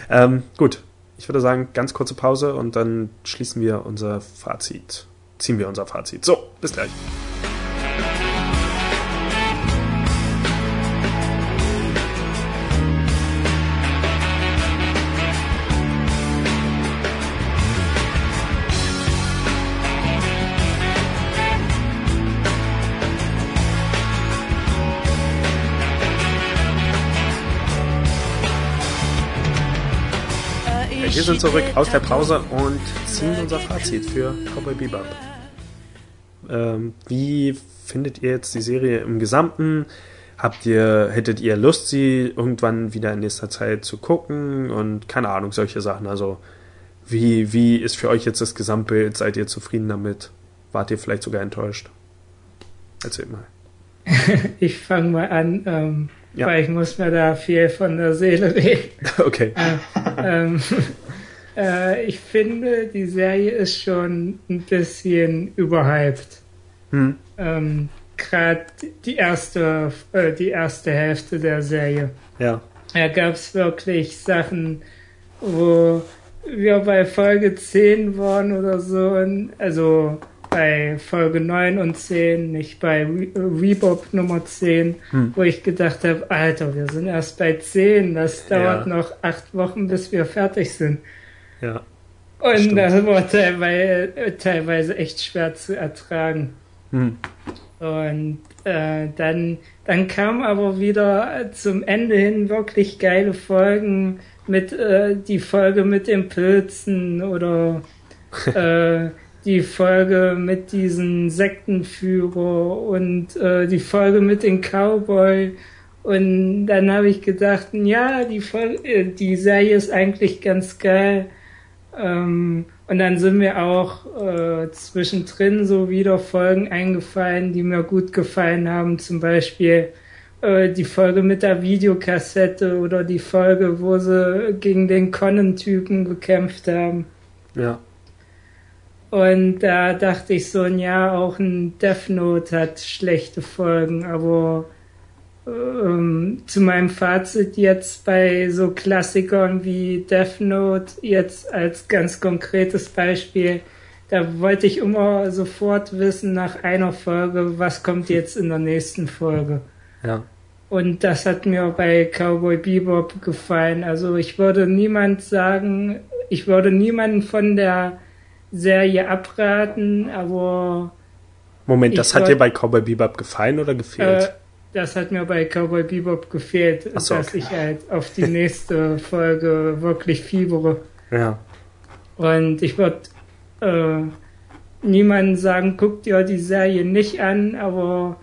[0.09, 0.81] ähm, gut,
[1.21, 5.05] ich würde sagen, ganz kurze Pause und dann schließen wir unser Fazit.
[5.37, 6.25] Ziehen wir unser Fazit.
[6.25, 6.89] So, bis gleich.
[31.31, 35.05] Sind zurück aus der Pause und ziehen unser Fazit für Cowboy Bebop.
[36.49, 39.85] Ähm, wie findet ihr jetzt die Serie im Gesamten?
[40.37, 44.71] Habt ihr, hättet ihr Lust, sie irgendwann wieder in nächster Zeit zu gucken?
[44.71, 46.05] Und keine Ahnung, solche Sachen.
[46.05, 46.37] Also,
[47.07, 49.15] wie, wie ist für euch jetzt das Gesamtbild?
[49.15, 50.31] Seid ihr zufrieden damit?
[50.73, 51.89] Wart ihr vielleicht sogar enttäuscht?
[53.05, 53.45] Erzählt mal.
[54.59, 56.47] ich fange mal an, ähm, ja.
[56.47, 58.89] weil ich muss mir da viel von der Seele reden.
[59.17, 59.53] Okay.
[59.55, 59.77] Äh,
[60.17, 60.61] ähm,
[61.57, 66.41] äh, ich finde, die Serie ist schon ein bisschen überhyped.
[66.91, 67.15] Hm.
[67.37, 68.65] Ähm, Gerade
[69.05, 72.11] die erste, äh, die erste Hälfte der Serie.
[72.39, 72.61] Ja.
[72.93, 74.81] Da gab es wirklich Sachen,
[75.39, 76.01] wo
[76.45, 79.17] wir bei Folge 10 waren oder so.
[79.57, 85.33] Also bei Folge 9 und 10, nicht bei Re Rebop Nummer 10, hm.
[85.35, 88.95] wo ich gedacht habe, Alter, wir sind erst bei 10, das dauert ja.
[88.97, 90.99] noch acht Wochen, bis wir fertig sind.
[91.61, 91.81] Ja.
[92.39, 92.77] Und stimmt.
[92.77, 96.53] das war teilweise, teilweise echt schwer zu ertragen.
[96.91, 97.17] Hm.
[97.79, 105.15] Und äh, dann, dann kam aber wieder zum Ende hin wirklich geile Folgen mit äh,
[105.15, 107.81] die Folge mit den Pilzen oder
[108.53, 109.09] äh,
[109.45, 115.55] die Folge mit diesen Sektenführer und äh, die Folge mit den Cowboy.
[116.03, 121.27] Und dann habe ich gedacht, ja, die, Folge, äh, die Serie ist eigentlich ganz geil.
[121.97, 128.13] Ähm, und dann sind mir auch äh, zwischendrin so wieder Folgen eingefallen, die mir gut
[128.13, 128.99] gefallen haben.
[128.99, 129.89] Zum Beispiel
[130.41, 136.67] äh, die Folge mit der Videokassette oder die Folge, wo sie gegen den Conan-Typen gekämpft
[136.67, 137.05] haben.
[137.55, 137.79] Ja.
[139.11, 144.65] Und da dachte ich so, ja, auch ein Death Note hat schlechte Folgen, aber
[145.47, 152.89] ähm, zu meinem Fazit jetzt bei so Klassikern wie Death Note jetzt als ganz konkretes
[152.89, 153.61] Beispiel,
[154.09, 159.07] da wollte ich immer sofort wissen nach einer Folge, was kommt jetzt in der nächsten
[159.07, 159.61] Folge.
[160.03, 160.23] Ja.
[160.69, 163.83] Und das hat mir bei Cowboy Bebop gefallen.
[163.83, 167.99] Also ich würde niemand sagen, ich würde niemanden von der
[168.51, 170.91] Serie abraten, aber.
[171.67, 174.23] Moment, das hat dir bei Cowboy Bebop gefallen oder gefehlt?
[174.23, 174.29] Äh,
[174.73, 177.37] das hat mir bei Cowboy Bebop gefehlt, so, dass okay.
[177.37, 180.81] ich halt auf die nächste Folge wirklich fiebere.
[181.11, 181.39] Ja.
[182.17, 183.01] Und ich würde
[183.61, 184.03] äh,
[184.81, 188.17] niemanden sagen, guck dir die Serie nicht an, aber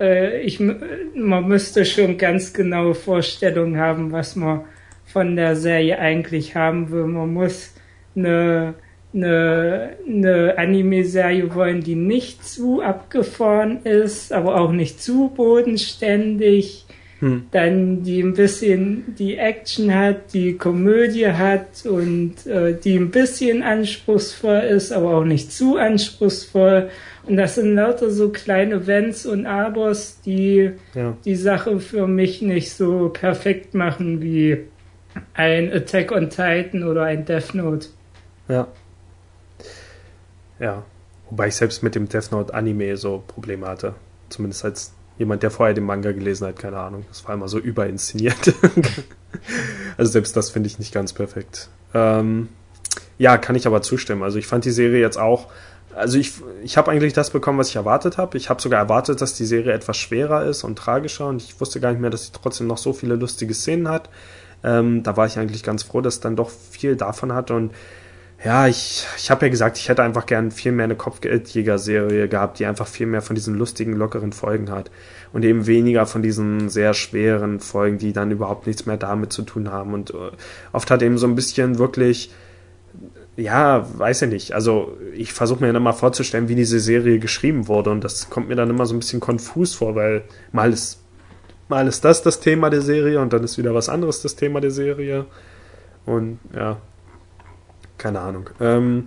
[0.00, 4.62] äh, ich, man müsste schon ganz genaue Vorstellungen haben, was man
[5.04, 7.06] von der Serie eigentlich haben will.
[7.06, 7.74] Man muss
[8.16, 8.74] eine
[9.14, 16.86] eine, eine Anime-Serie wollen, die nicht zu abgefahren ist, aber auch nicht zu bodenständig.
[17.20, 17.44] Hm.
[17.52, 23.62] Dann die ein bisschen die Action hat, die Komödie hat und äh, die ein bisschen
[23.62, 26.88] anspruchsvoll ist, aber auch nicht zu anspruchsvoll.
[27.24, 31.16] Und das sind lauter so kleine Wenns und Abers, die ja.
[31.24, 34.58] die Sache für mich nicht so perfekt machen wie
[35.34, 37.86] ein Attack on Titan oder ein Death Note.
[38.48, 38.66] Ja.
[40.62, 40.84] Ja.
[41.28, 43.94] Wobei ich selbst mit dem Death Note Anime so Probleme hatte.
[44.28, 47.04] Zumindest als jemand, der vorher den Manga gelesen hat, keine Ahnung.
[47.08, 48.54] Das war immer so überinszeniert.
[49.96, 51.68] also selbst das finde ich nicht ganz perfekt.
[51.94, 52.48] Ähm,
[53.18, 54.22] ja, kann ich aber zustimmen.
[54.22, 55.48] Also ich fand die Serie jetzt auch.
[55.94, 58.36] Also ich, ich habe eigentlich das bekommen, was ich erwartet habe.
[58.38, 61.80] Ich habe sogar erwartet, dass die Serie etwas schwerer ist und tragischer und ich wusste
[61.80, 64.08] gar nicht mehr, dass sie trotzdem noch so viele lustige Szenen hat.
[64.64, 67.72] Ähm, da war ich eigentlich ganz froh, dass es dann doch viel davon hat und
[68.44, 72.58] ja, ich, ich habe ja gesagt, ich hätte einfach gern viel mehr eine Kopfgeldjäger-Serie gehabt,
[72.58, 74.90] die einfach viel mehr von diesen lustigen, lockeren Folgen hat.
[75.32, 79.42] Und eben weniger von diesen sehr schweren Folgen, die dann überhaupt nichts mehr damit zu
[79.42, 79.94] tun haben.
[79.94, 80.32] Und äh,
[80.72, 82.32] oft hat eben so ein bisschen wirklich,
[83.36, 84.52] ja, weiß ich nicht.
[84.54, 87.90] Also ich versuche mir dann immer vorzustellen, wie diese Serie geschrieben wurde.
[87.90, 91.00] Und das kommt mir dann immer so ein bisschen konfus vor, weil mal ist,
[91.68, 94.60] mal ist das das Thema der Serie und dann ist wieder was anderes das Thema
[94.60, 95.26] der Serie.
[96.04, 96.78] Und ja,
[98.02, 98.50] keine Ahnung.
[98.60, 99.04] Ähm,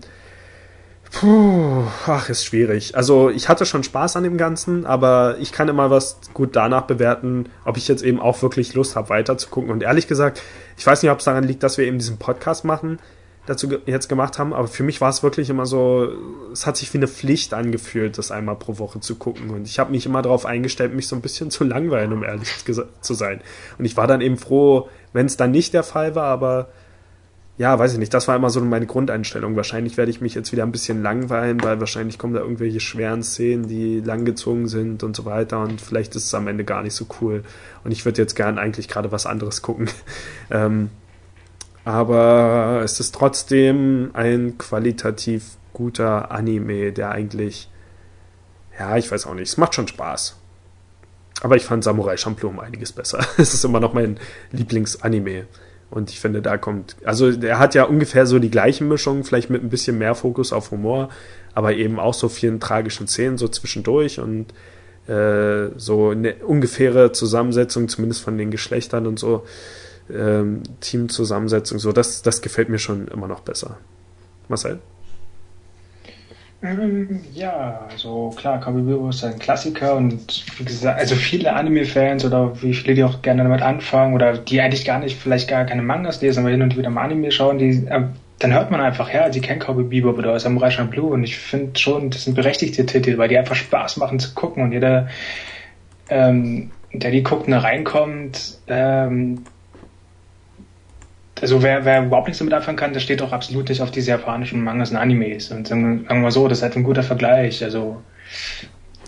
[1.11, 2.95] puh, ach, ist schwierig.
[2.95, 6.83] Also ich hatte schon Spaß an dem Ganzen, aber ich kann immer was gut danach
[6.83, 9.69] bewerten, ob ich jetzt eben auch wirklich Lust habe, weiter zu gucken.
[9.69, 10.41] Und ehrlich gesagt,
[10.77, 12.99] ich weiß nicht, ob es daran liegt, dass wir eben diesen Podcast machen,
[13.45, 16.09] dazu jetzt gemacht haben, aber für mich war es wirklich immer so,
[16.51, 19.49] es hat sich wie eine Pflicht angefühlt, das einmal pro Woche zu gucken.
[19.49, 22.63] Und ich habe mich immer darauf eingestellt, mich so ein bisschen zu langweilen, um ehrlich
[22.63, 23.41] zu sein.
[23.77, 26.69] Und ich war dann eben froh, wenn es dann nicht der Fall war, aber
[27.57, 29.55] ja, weiß ich nicht, das war immer so meine Grundeinstellung.
[29.55, 33.23] Wahrscheinlich werde ich mich jetzt wieder ein bisschen langweilen, weil wahrscheinlich kommen da irgendwelche schweren
[33.23, 36.95] Szenen, die langgezogen sind und so weiter und vielleicht ist es am Ende gar nicht
[36.95, 37.43] so cool.
[37.85, 39.89] Und ich würde jetzt gern eigentlich gerade was anderes gucken.
[40.51, 40.89] ähm,
[41.85, 47.69] aber es ist trotzdem ein qualitativ guter Anime, der eigentlich,
[48.77, 50.35] ja, ich weiß auch nicht, es macht schon Spaß.
[51.41, 53.19] Aber ich fand Samurai Champloo um einiges besser.
[53.37, 54.19] es ist immer noch mein
[54.51, 55.45] Lieblingsanime.
[55.89, 59.49] Und ich finde, da kommt, also er hat ja ungefähr so die gleiche Mischung, vielleicht
[59.49, 61.09] mit ein bisschen mehr Fokus auf Humor,
[61.53, 64.47] aber eben auch so vielen tragischen Szenen so zwischendurch und
[65.07, 69.45] äh, so eine ungefähre Zusammensetzung, zumindest von den Geschlechtern und so,
[70.11, 73.77] ähm, Teamzusammensetzung, so, das, das gefällt mir schon immer noch besser.
[74.47, 74.79] Marcel?
[76.61, 82.61] Ähm, ja, also klar, Bebop ist ein Klassiker und wie gesagt, also viele Anime-Fans oder
[82.61, 85.81] wie viele, die auch gerne damit anfangen oder die eigentlich gar nicht, vielleicht gar keine
[85.81, 88.03] Mangas lesen, aber hin und wieder mal Anime schauen, die, äh,
[88.39, 92.09] dann hört man einfach, ja, die kennen Bebop oder Samurai Champloo und ich finde schon,
[92.09, 95.07] das sind berechtigte Titel, weil die einfach Spaß machen zu gucken und jeder,
[96.09, 99.43] ähm, der die guckt und da reinkommt, ähm,
[101.41, 104.11] also wer, wer überhaupt nichts damit anfangen kann, der steht auch absolut nicht auf diese
[104.11, 105.51] japanischen Mangas und Animes.
[105.51, 107.63] Und sagen wir mal so, das ist halt ein guter Vergleich.
[107.63, 108.01] Also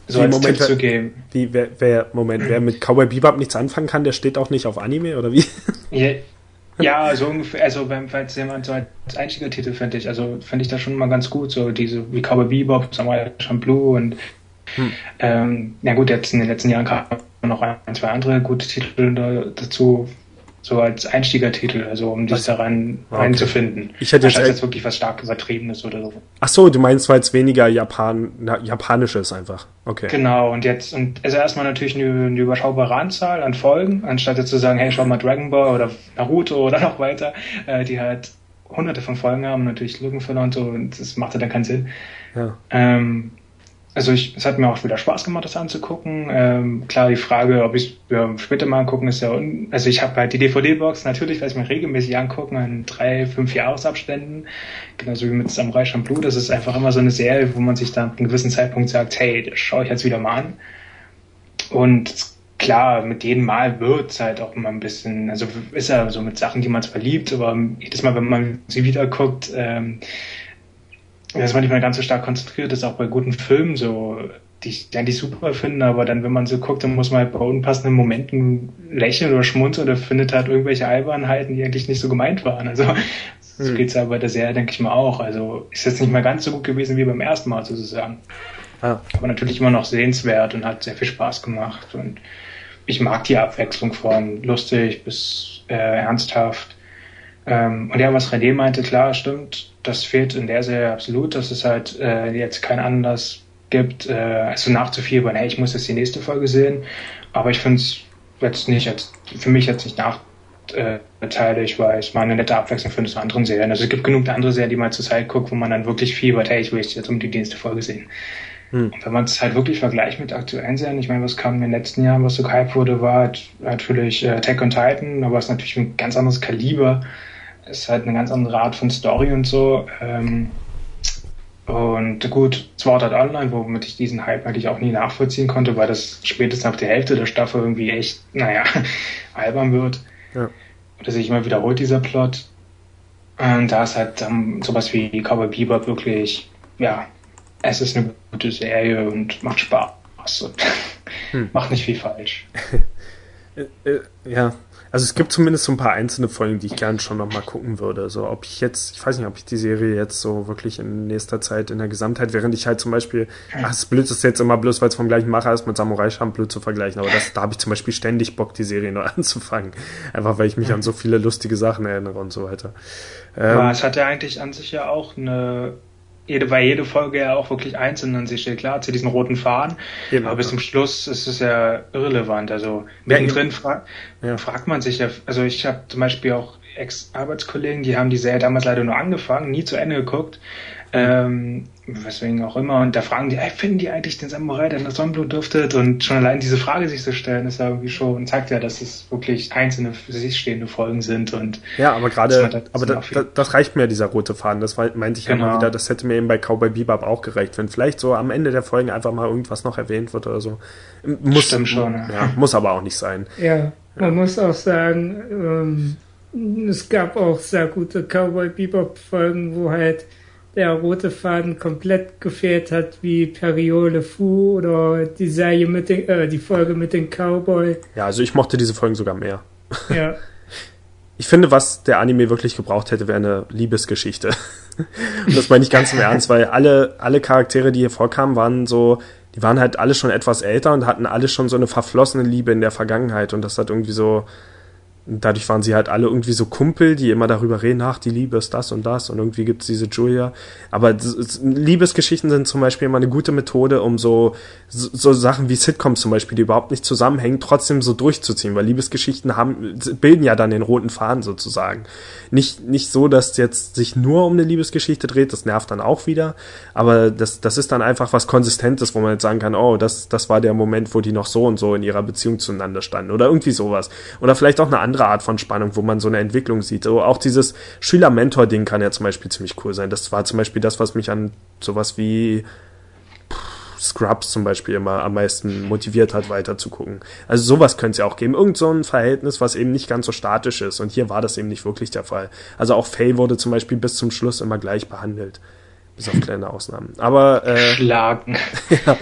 [0.08, 1.24] so wie, als Moment, Tipp zu geben.
[1.32, 4.66] Wie, wer, wer, Moment, wer mit Cowboy Bebop nichts anfangen kann, der steht auch nicht
[4.66, 5.44] auf Anime, oder wie?
[5.90, 6.12] Ja,
[6.80, 10.68] ja also ungefähr, also wenn falls jemand so als Einstiegertitel finde ich, also finde ich
[10.68, 14.18] das schon mal ganz gut, so diese wie Cowboy Bebop, Samurai Champloo und
[14.76, 14.92] hm.
[15.20, 17.08] ähm, ja gut, jetzt in den letzten Jahren kamen
[17.42, 19.14] noch ein, zwei andere gute Titel
[19.56, 20.10] dazu,
[20.68, 23.22] so als Einstiegertitel, also um dich daran okay.
[23.22, 23.92] reinzufinden.
[24.02, 26.14] Ich hätte jetzt, jetzt wirklich was stark übertriebenes oder so.
[26.42, 29.66] Ach so, du meinst, weil es weniger Japan, na, japanisch ist einfach.
[29.86, 30.08] Okay.
[30.12, 34.50] Genau, und jetzt, und also erstmal natürlich eine, eine überschaubare Anzahl an Folgen, anstatt jetzt
[34.50, 37.34] zu sagen, hey, schau mal Dragon Ball oder Naruto oder noch weiter,
[37.66, 38.32] äh, die halt
[38.70, 41.88] hunderte von Folgen haben, natürlich Lückenfüller und so, und das machte dann keinen Sinn.
[42.36, 42.58] Ja.
[42.72, 43.32] Ähm,
[43.98, 46.28] also ich, es hat mir auch wieder Spaß gemacht, das anzugucken.
[46.32, 50.04] Ähm, klar, die Frage, ob ich ja, später mal angucken, ist ja, un also ich
[50.04, 54.46] habe halt die DVD-Box, natürlich werde ich mir regelmäßig angucken, in drei, fünf Jahresabständen,
[55.00, 56.22] genauso wie mit Samurai Champloo.
[56.22, 58.90] Das ist einfach immer so eine Serie, wo man sich dann an einem gewissen Zeitpunkt
[58.90, 60.54] sagt, hey, das schaue ich jetzt wieder mal an.
[61.72, 62.14] Und
[62.60, 66.38] klar, mit jedem Mal wird's halt auch immer ein bisschen, also ist ja so mit
[66.38, 70.02] Sachen, die man zwar liebt, aber jedes Mal, wenn man sie wieder guckt, ähm,
[71.40, 74.20] dass man nicht mehr ganz so stark konzentriert ist, auch bei guten Filmen so,
[74.64, 77.34] die ich eigentlich super finde, aber dann, wenn man so guckt, dann muss man halt
[77.34, 82.10] bei unpassenden Momenten lächeln oder schmunzeln oder findet halt irgendwelche Albernheiten, die eigentlich nicht so
[82.10, 82.68] gemeint waren.
[82.68, 82.86] Also
[83.58, 83.76] so hm.
[83.76, 85.20] geht's ja bei der Serie, denke ich mal, auch.
[85.20, 88.18] Also ist jetzt nicht mehr ganz so gut gewesen wie beim ersten Mal sozusagen.
[88.82, 89.00] Ah.
[89.14, 91.94] Aber natürlich immer noch sehenswert und hat sehr viel Spaß gemacht.
[91.94, 92.20] Und
[92.86, 96.76] ich mag die Abwechslung von lustig bis äh, ernsthaft.
[97.46, 101.52] Ähm, und ja, was René meinte, klar, stimmt, das fehlt in der Serie absolut, dass
[101.52, 105.94] es halt äh, jetzt keinen Anlass gibt, äh, also nachzufiebern, hey, ich muss jetzt die
[105.94, 106.84] nächste Folge sehen.
[107.34, 108.02] Aber ich finde es
[108.40, 113.10] jetzt nicht, jetzt, für mich jetzt nicht nachteilig, weil ich mal eine nette Abwechslung finde
[113.10, 113.72] zu anderen Serien.
[113.72, 116.16] Also es gibt genug andere Serien, die man zur Zeit guckt, wo man dann wirklich
[116.16, 118.08] fiebert, hey, ich will jetzt um die nächste Folge sehen.
[118.72, 118.92] Hm.
[118.94, 121.62] Und wenn man es halt wirklich vergleicht mit aktuellen Serien, ich meine, was kam in
[121.62, 125.38] den letzten Jahren, was so gehypt wurde, war halt natürlich äh, Tech on Titan, aber
[125.38, 127.02] es ist natürlich ein ganz anderes Kaliber
[127.70, 129.88] ist halt eine ganz andere Art von Story und so.
[130.02, 130.52] Ähm,
[131.68, 135.88] und gut, Sword Art Online, womit ich diesen Hype eigentlich auch nie nachvollziehen konnte, weil
[135.88, 138.64] das spätestens ab der Hälfte der Staffel irgendwie echt, naja,
[139.34, 140.00] albern wird.
[140.34, 140.50] Ja.
[141.00, 142.46] Oder sich immer wiederholt, dieser Plot.
[143.38, 146.50] Und da ist halt um, sowas wie Cowboy Bebop wirklich,
[146.80, 147.06] ja,
[147.62, 150.56] es ist eine gute Serie und macht Spaß und
[151.32, 151.50] hm.
[151.54, 152.48] macht nicht viel falsch.
[153.58, 154.54] Äh, äh, ja,
[154.92, 157.80] also es gibt zumindest so ein paar einzelne Folgen, die ich gerne schon nochmal gucken
[157.80, 158.04] würde.
[158.04, 161.08] Also ob ich jetzt, ich weiß nicht, ob ich die Serie jetzt so wirklich in
[161.08, 163.28] nächster Zeit in der Gesamtheit, während ich halt zum Beispiel,
[163.62, 166.10] ach, es blöd ist jetzt immer bloß, weil es vom gleichen Macher ist, mit Samurai
[166.10, 169.04] Champloo zu vergleichen, aber das, da habe ich zum Beispiel ständig Bock, die Serie neu
[169.16, 169.72] anzufangen.
[170.14, 172.74] Einfach weil ich mich an so viele lustige Sachen erinnere und so weiter.
[173.36, 175.76] Ähm, aber es hat ja eigentlich an sich ja auch eine
[176.28, 178.60] jede, weil jede Folge ja auch wirklich einzeln an sich steht.
[178.60, 179.78] Klar, zu diesen roten Faden,
[180.12, 182.52] Eben, aber bis zum Schluss ist es ja irrelevant.
[182.52, 183.86] Also mittendrin fra
[184.22, 184.38] ja.
[184.38, 188.40] fragt man sich ja, also ich habe zum Beispiel auch Ex-Arbeitskollegen, die haben die Serie
[188.40, 190.40] damals leider nur angefangen, nie zu Ende geguckt.
[190.94, 192.82] Ähm, weswegen auch immer.
[192.82, 195.74] Und da fragen die, ey, finden die eigentlich den Samurai, der nach Sonnenblut duftet?
[195.74, 198.82] Und schon allein diese Frage sich zu stellen, ist ja irgendwie schon, zeigt ja, dass
[198.82, 201.34] es wirklich einzelne für sich stehende Folgen sind.
[201.34, 204.60] Und ja, aber gerade, aber da, da, das reicht mir, dieser rote Faden.
[204.60, 205.46] Das meinte ich genau.
[205.46, 208.32] mal wieder, das hätte mir eben bei Cowboy Bebop auch gereicht, wenn vielleicht so am
[208.32, 210.60] Ende der Folgen einfach mal irgendwas noch erwähnt wird oder so.
[211.22, 212.10] Muss, Stimmt schon, ja.
[212.12, 212.34] ja.
[212.36, 213.28] Muss aber auch nicht sein.
[213.42, 214.12] Ja, man ja.
[214.12, 215.98] muss auch sagen, ähm,
[216.70, 220.06] es gab auch sehr gute Cowboy Bebop Folgen, wo halt
[220.58, 226.28] der rote Faden komplett gefehlt hat, wie Periole Fu oder die Serie mit den, äh,
[226.28, 227.78] die Folge mit den Cowboy.
[227.96, 229.42] Ja, also ich mochte diese Folgen sogar mehr.
[229.96, 230.16] Ja.
[231.20, 234.30] Ich finde, was der Anime wirklich gebraucht hätte, wäre eine Liebesgeschichte.
[235.26, 238.68] Und das meine ich ganz im Ernst, weil alle, alle Charaktere, die hier vorkamen, waren
[238.68, 239.02] so,
[239.34, 242.52] die waren halt alle schon etwas älter und hatten alle schon so eine verflossene Liebe
[242.52, 244.26] in der Vergangenheit und das hat irgendwie so,
[245.08, 248.38] dadurch waren sie halt alle irgendwie so Kumpel, die immer darüber reden, ach, die Liebe
[248.38, 250.34] ist das und das und irgendwie gibt's diese Julia.
[250.70, 250.96] Aber
[251.42, 254.36] Liebesgeschichten sind zum Beispiel immer eine gute Methode, um so,
[254.68, 259.38] so Sachen wie Sitcoms zum Beispiel, die überhaupt nicht zusammenhängen, trotzdem so durchzuziehen, weil Liebesgeschichten
[259.38, 261.84] haben, bilden ja dann den roten Faden sozusagen.
[262.30, 266.06] Nicht, nicht so, dass jetzt sich nur um eine Liebesgeschichte dreht, das nervt dann auch
[266.06, 266.36] wieder,
[266.74, 270.10] aber das, das ist dann einfach was Konsistentes, wo man jetzt sagen kann, oh, das,
[270.10, 273.12] das war der Moment, wo die noch so und so in ihrer Beziehung zueinander standen
[273.12, 273.90] oder irgendwie sowas.
[274.20, 276.84] Oder vielleicht auch eine andere andere Art von Spannung, wo man so eine Entwicklung sieht.
[276.84, 279.90] So, auch dieses Schüler-Mentor-Ding kann ja zum Beispiel ziemlich cool sein.
[279.90, 282.44] Das war zum Beispiel das, was mich an sowas wie
[283.80, 287.02] Scrubs zum Beispiel immer am meisten motiviert hat, weiter zu gucken.
[287.28, 288.34] Also sowas könnte es ja auch geben.
[288.34, 290.80] Irgend so ein Verhältnis, was eben nicht ganz so statisch ist.
[290.80, 292.32] Und hier war das eben nicht wirklich der Fall.
[292.58, 295.40] Also auch Faye wurde zum Beispiel bis zum Schluss immer gleich behandelt.
[295.96, 296.94] Bis auf kleine Ausnahmen.
[296.98, 298.38] Aber äh, Schlagen.
[298.86, 298.98] ja,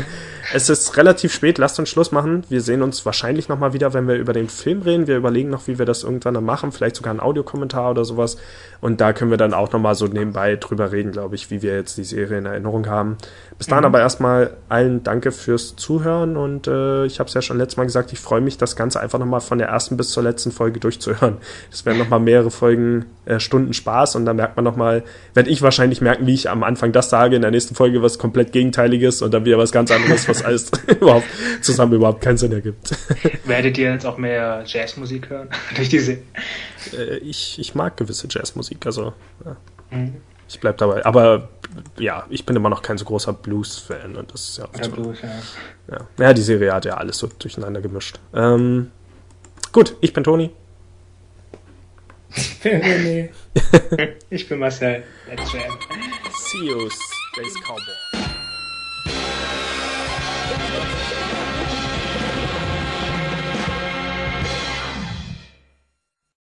[0.53, 2.43] es ist relativ spät, lasst uns Schluss machen.
[2.49, 5.07] Wir sehen uns wahrscheinlich nochmal wieder, wenn wir über den Film reden.
[5.07, 8.37] Wir überlegen noch, wie wir das irgendwann dann machen, vielleicht sogar ein Audiokommentar oder sowas.
[8.81, 11.75] Und da können wir dann auch nochmal so nebenbei drüber reden, glaube ich, wie wir
[11.75, 13.17] jetzt die Serie in Erinnerung haben.
[13.58, 13.86] Bis dahin mhm.
[13.86, 17.86] aber erstmal allen danke fürs Zuhören und äh, ich habe es ja schon letztes Mal
[17.86, 20.82] gesagt, ich freue mich, das Ganze einfach nochmal von der ersten bis zur letzten Folge
[20.82, 21.38] durchzuhören.
[21.72, 25.03] Das werden nochmal mehrere Folgen, äh, Stunden Spaß und da merkt man nochmal,
[25.34, 28.20] werde ich wahrscheinlich merken, wie ich am Anfang das sage, in der nächsten Folge was
[28.20, 31.28] komplett Gegenteiliges und dann wieder was ganz anderes, was alles überhaupt
[31.62, 32.91] zusammen überhaupt keinen Sinn ergibt.
[33.45, 35.47] Werdet ihr jetzt auch mehr Jazzmusik hören?
[35.76, 36.14] Durch diese.
[36.93, 39.14] Äh, ich, ich mag gewisse Jazzmusik, also
[39.45, 39.56] ja.
[39.91, 40.16] Mhm.
[40.49, 41.06] ich bleib dabei.
[41.06, 41.47] Aber
[41.97, 45.18] ja, ich bin immer noch kein so großer Blues-Fan und das ist ja, Oder Blues,
[45.22, 45.95] ja.
[45.95, 46.07] ja.
[46.20, 48.20] ja, die Serie hat ja alles so durcheinander gemischt.
[48.34, 48.91] Ähm,
[49.72, 50.51] gut, ich bin Toni.
[52.63, 53.30] René.
[54.30, 55.03] Ich bin Marcel.
[55.30, 55.61] Let's jam.
[56.49, 57.95] See you, Space Cowboy.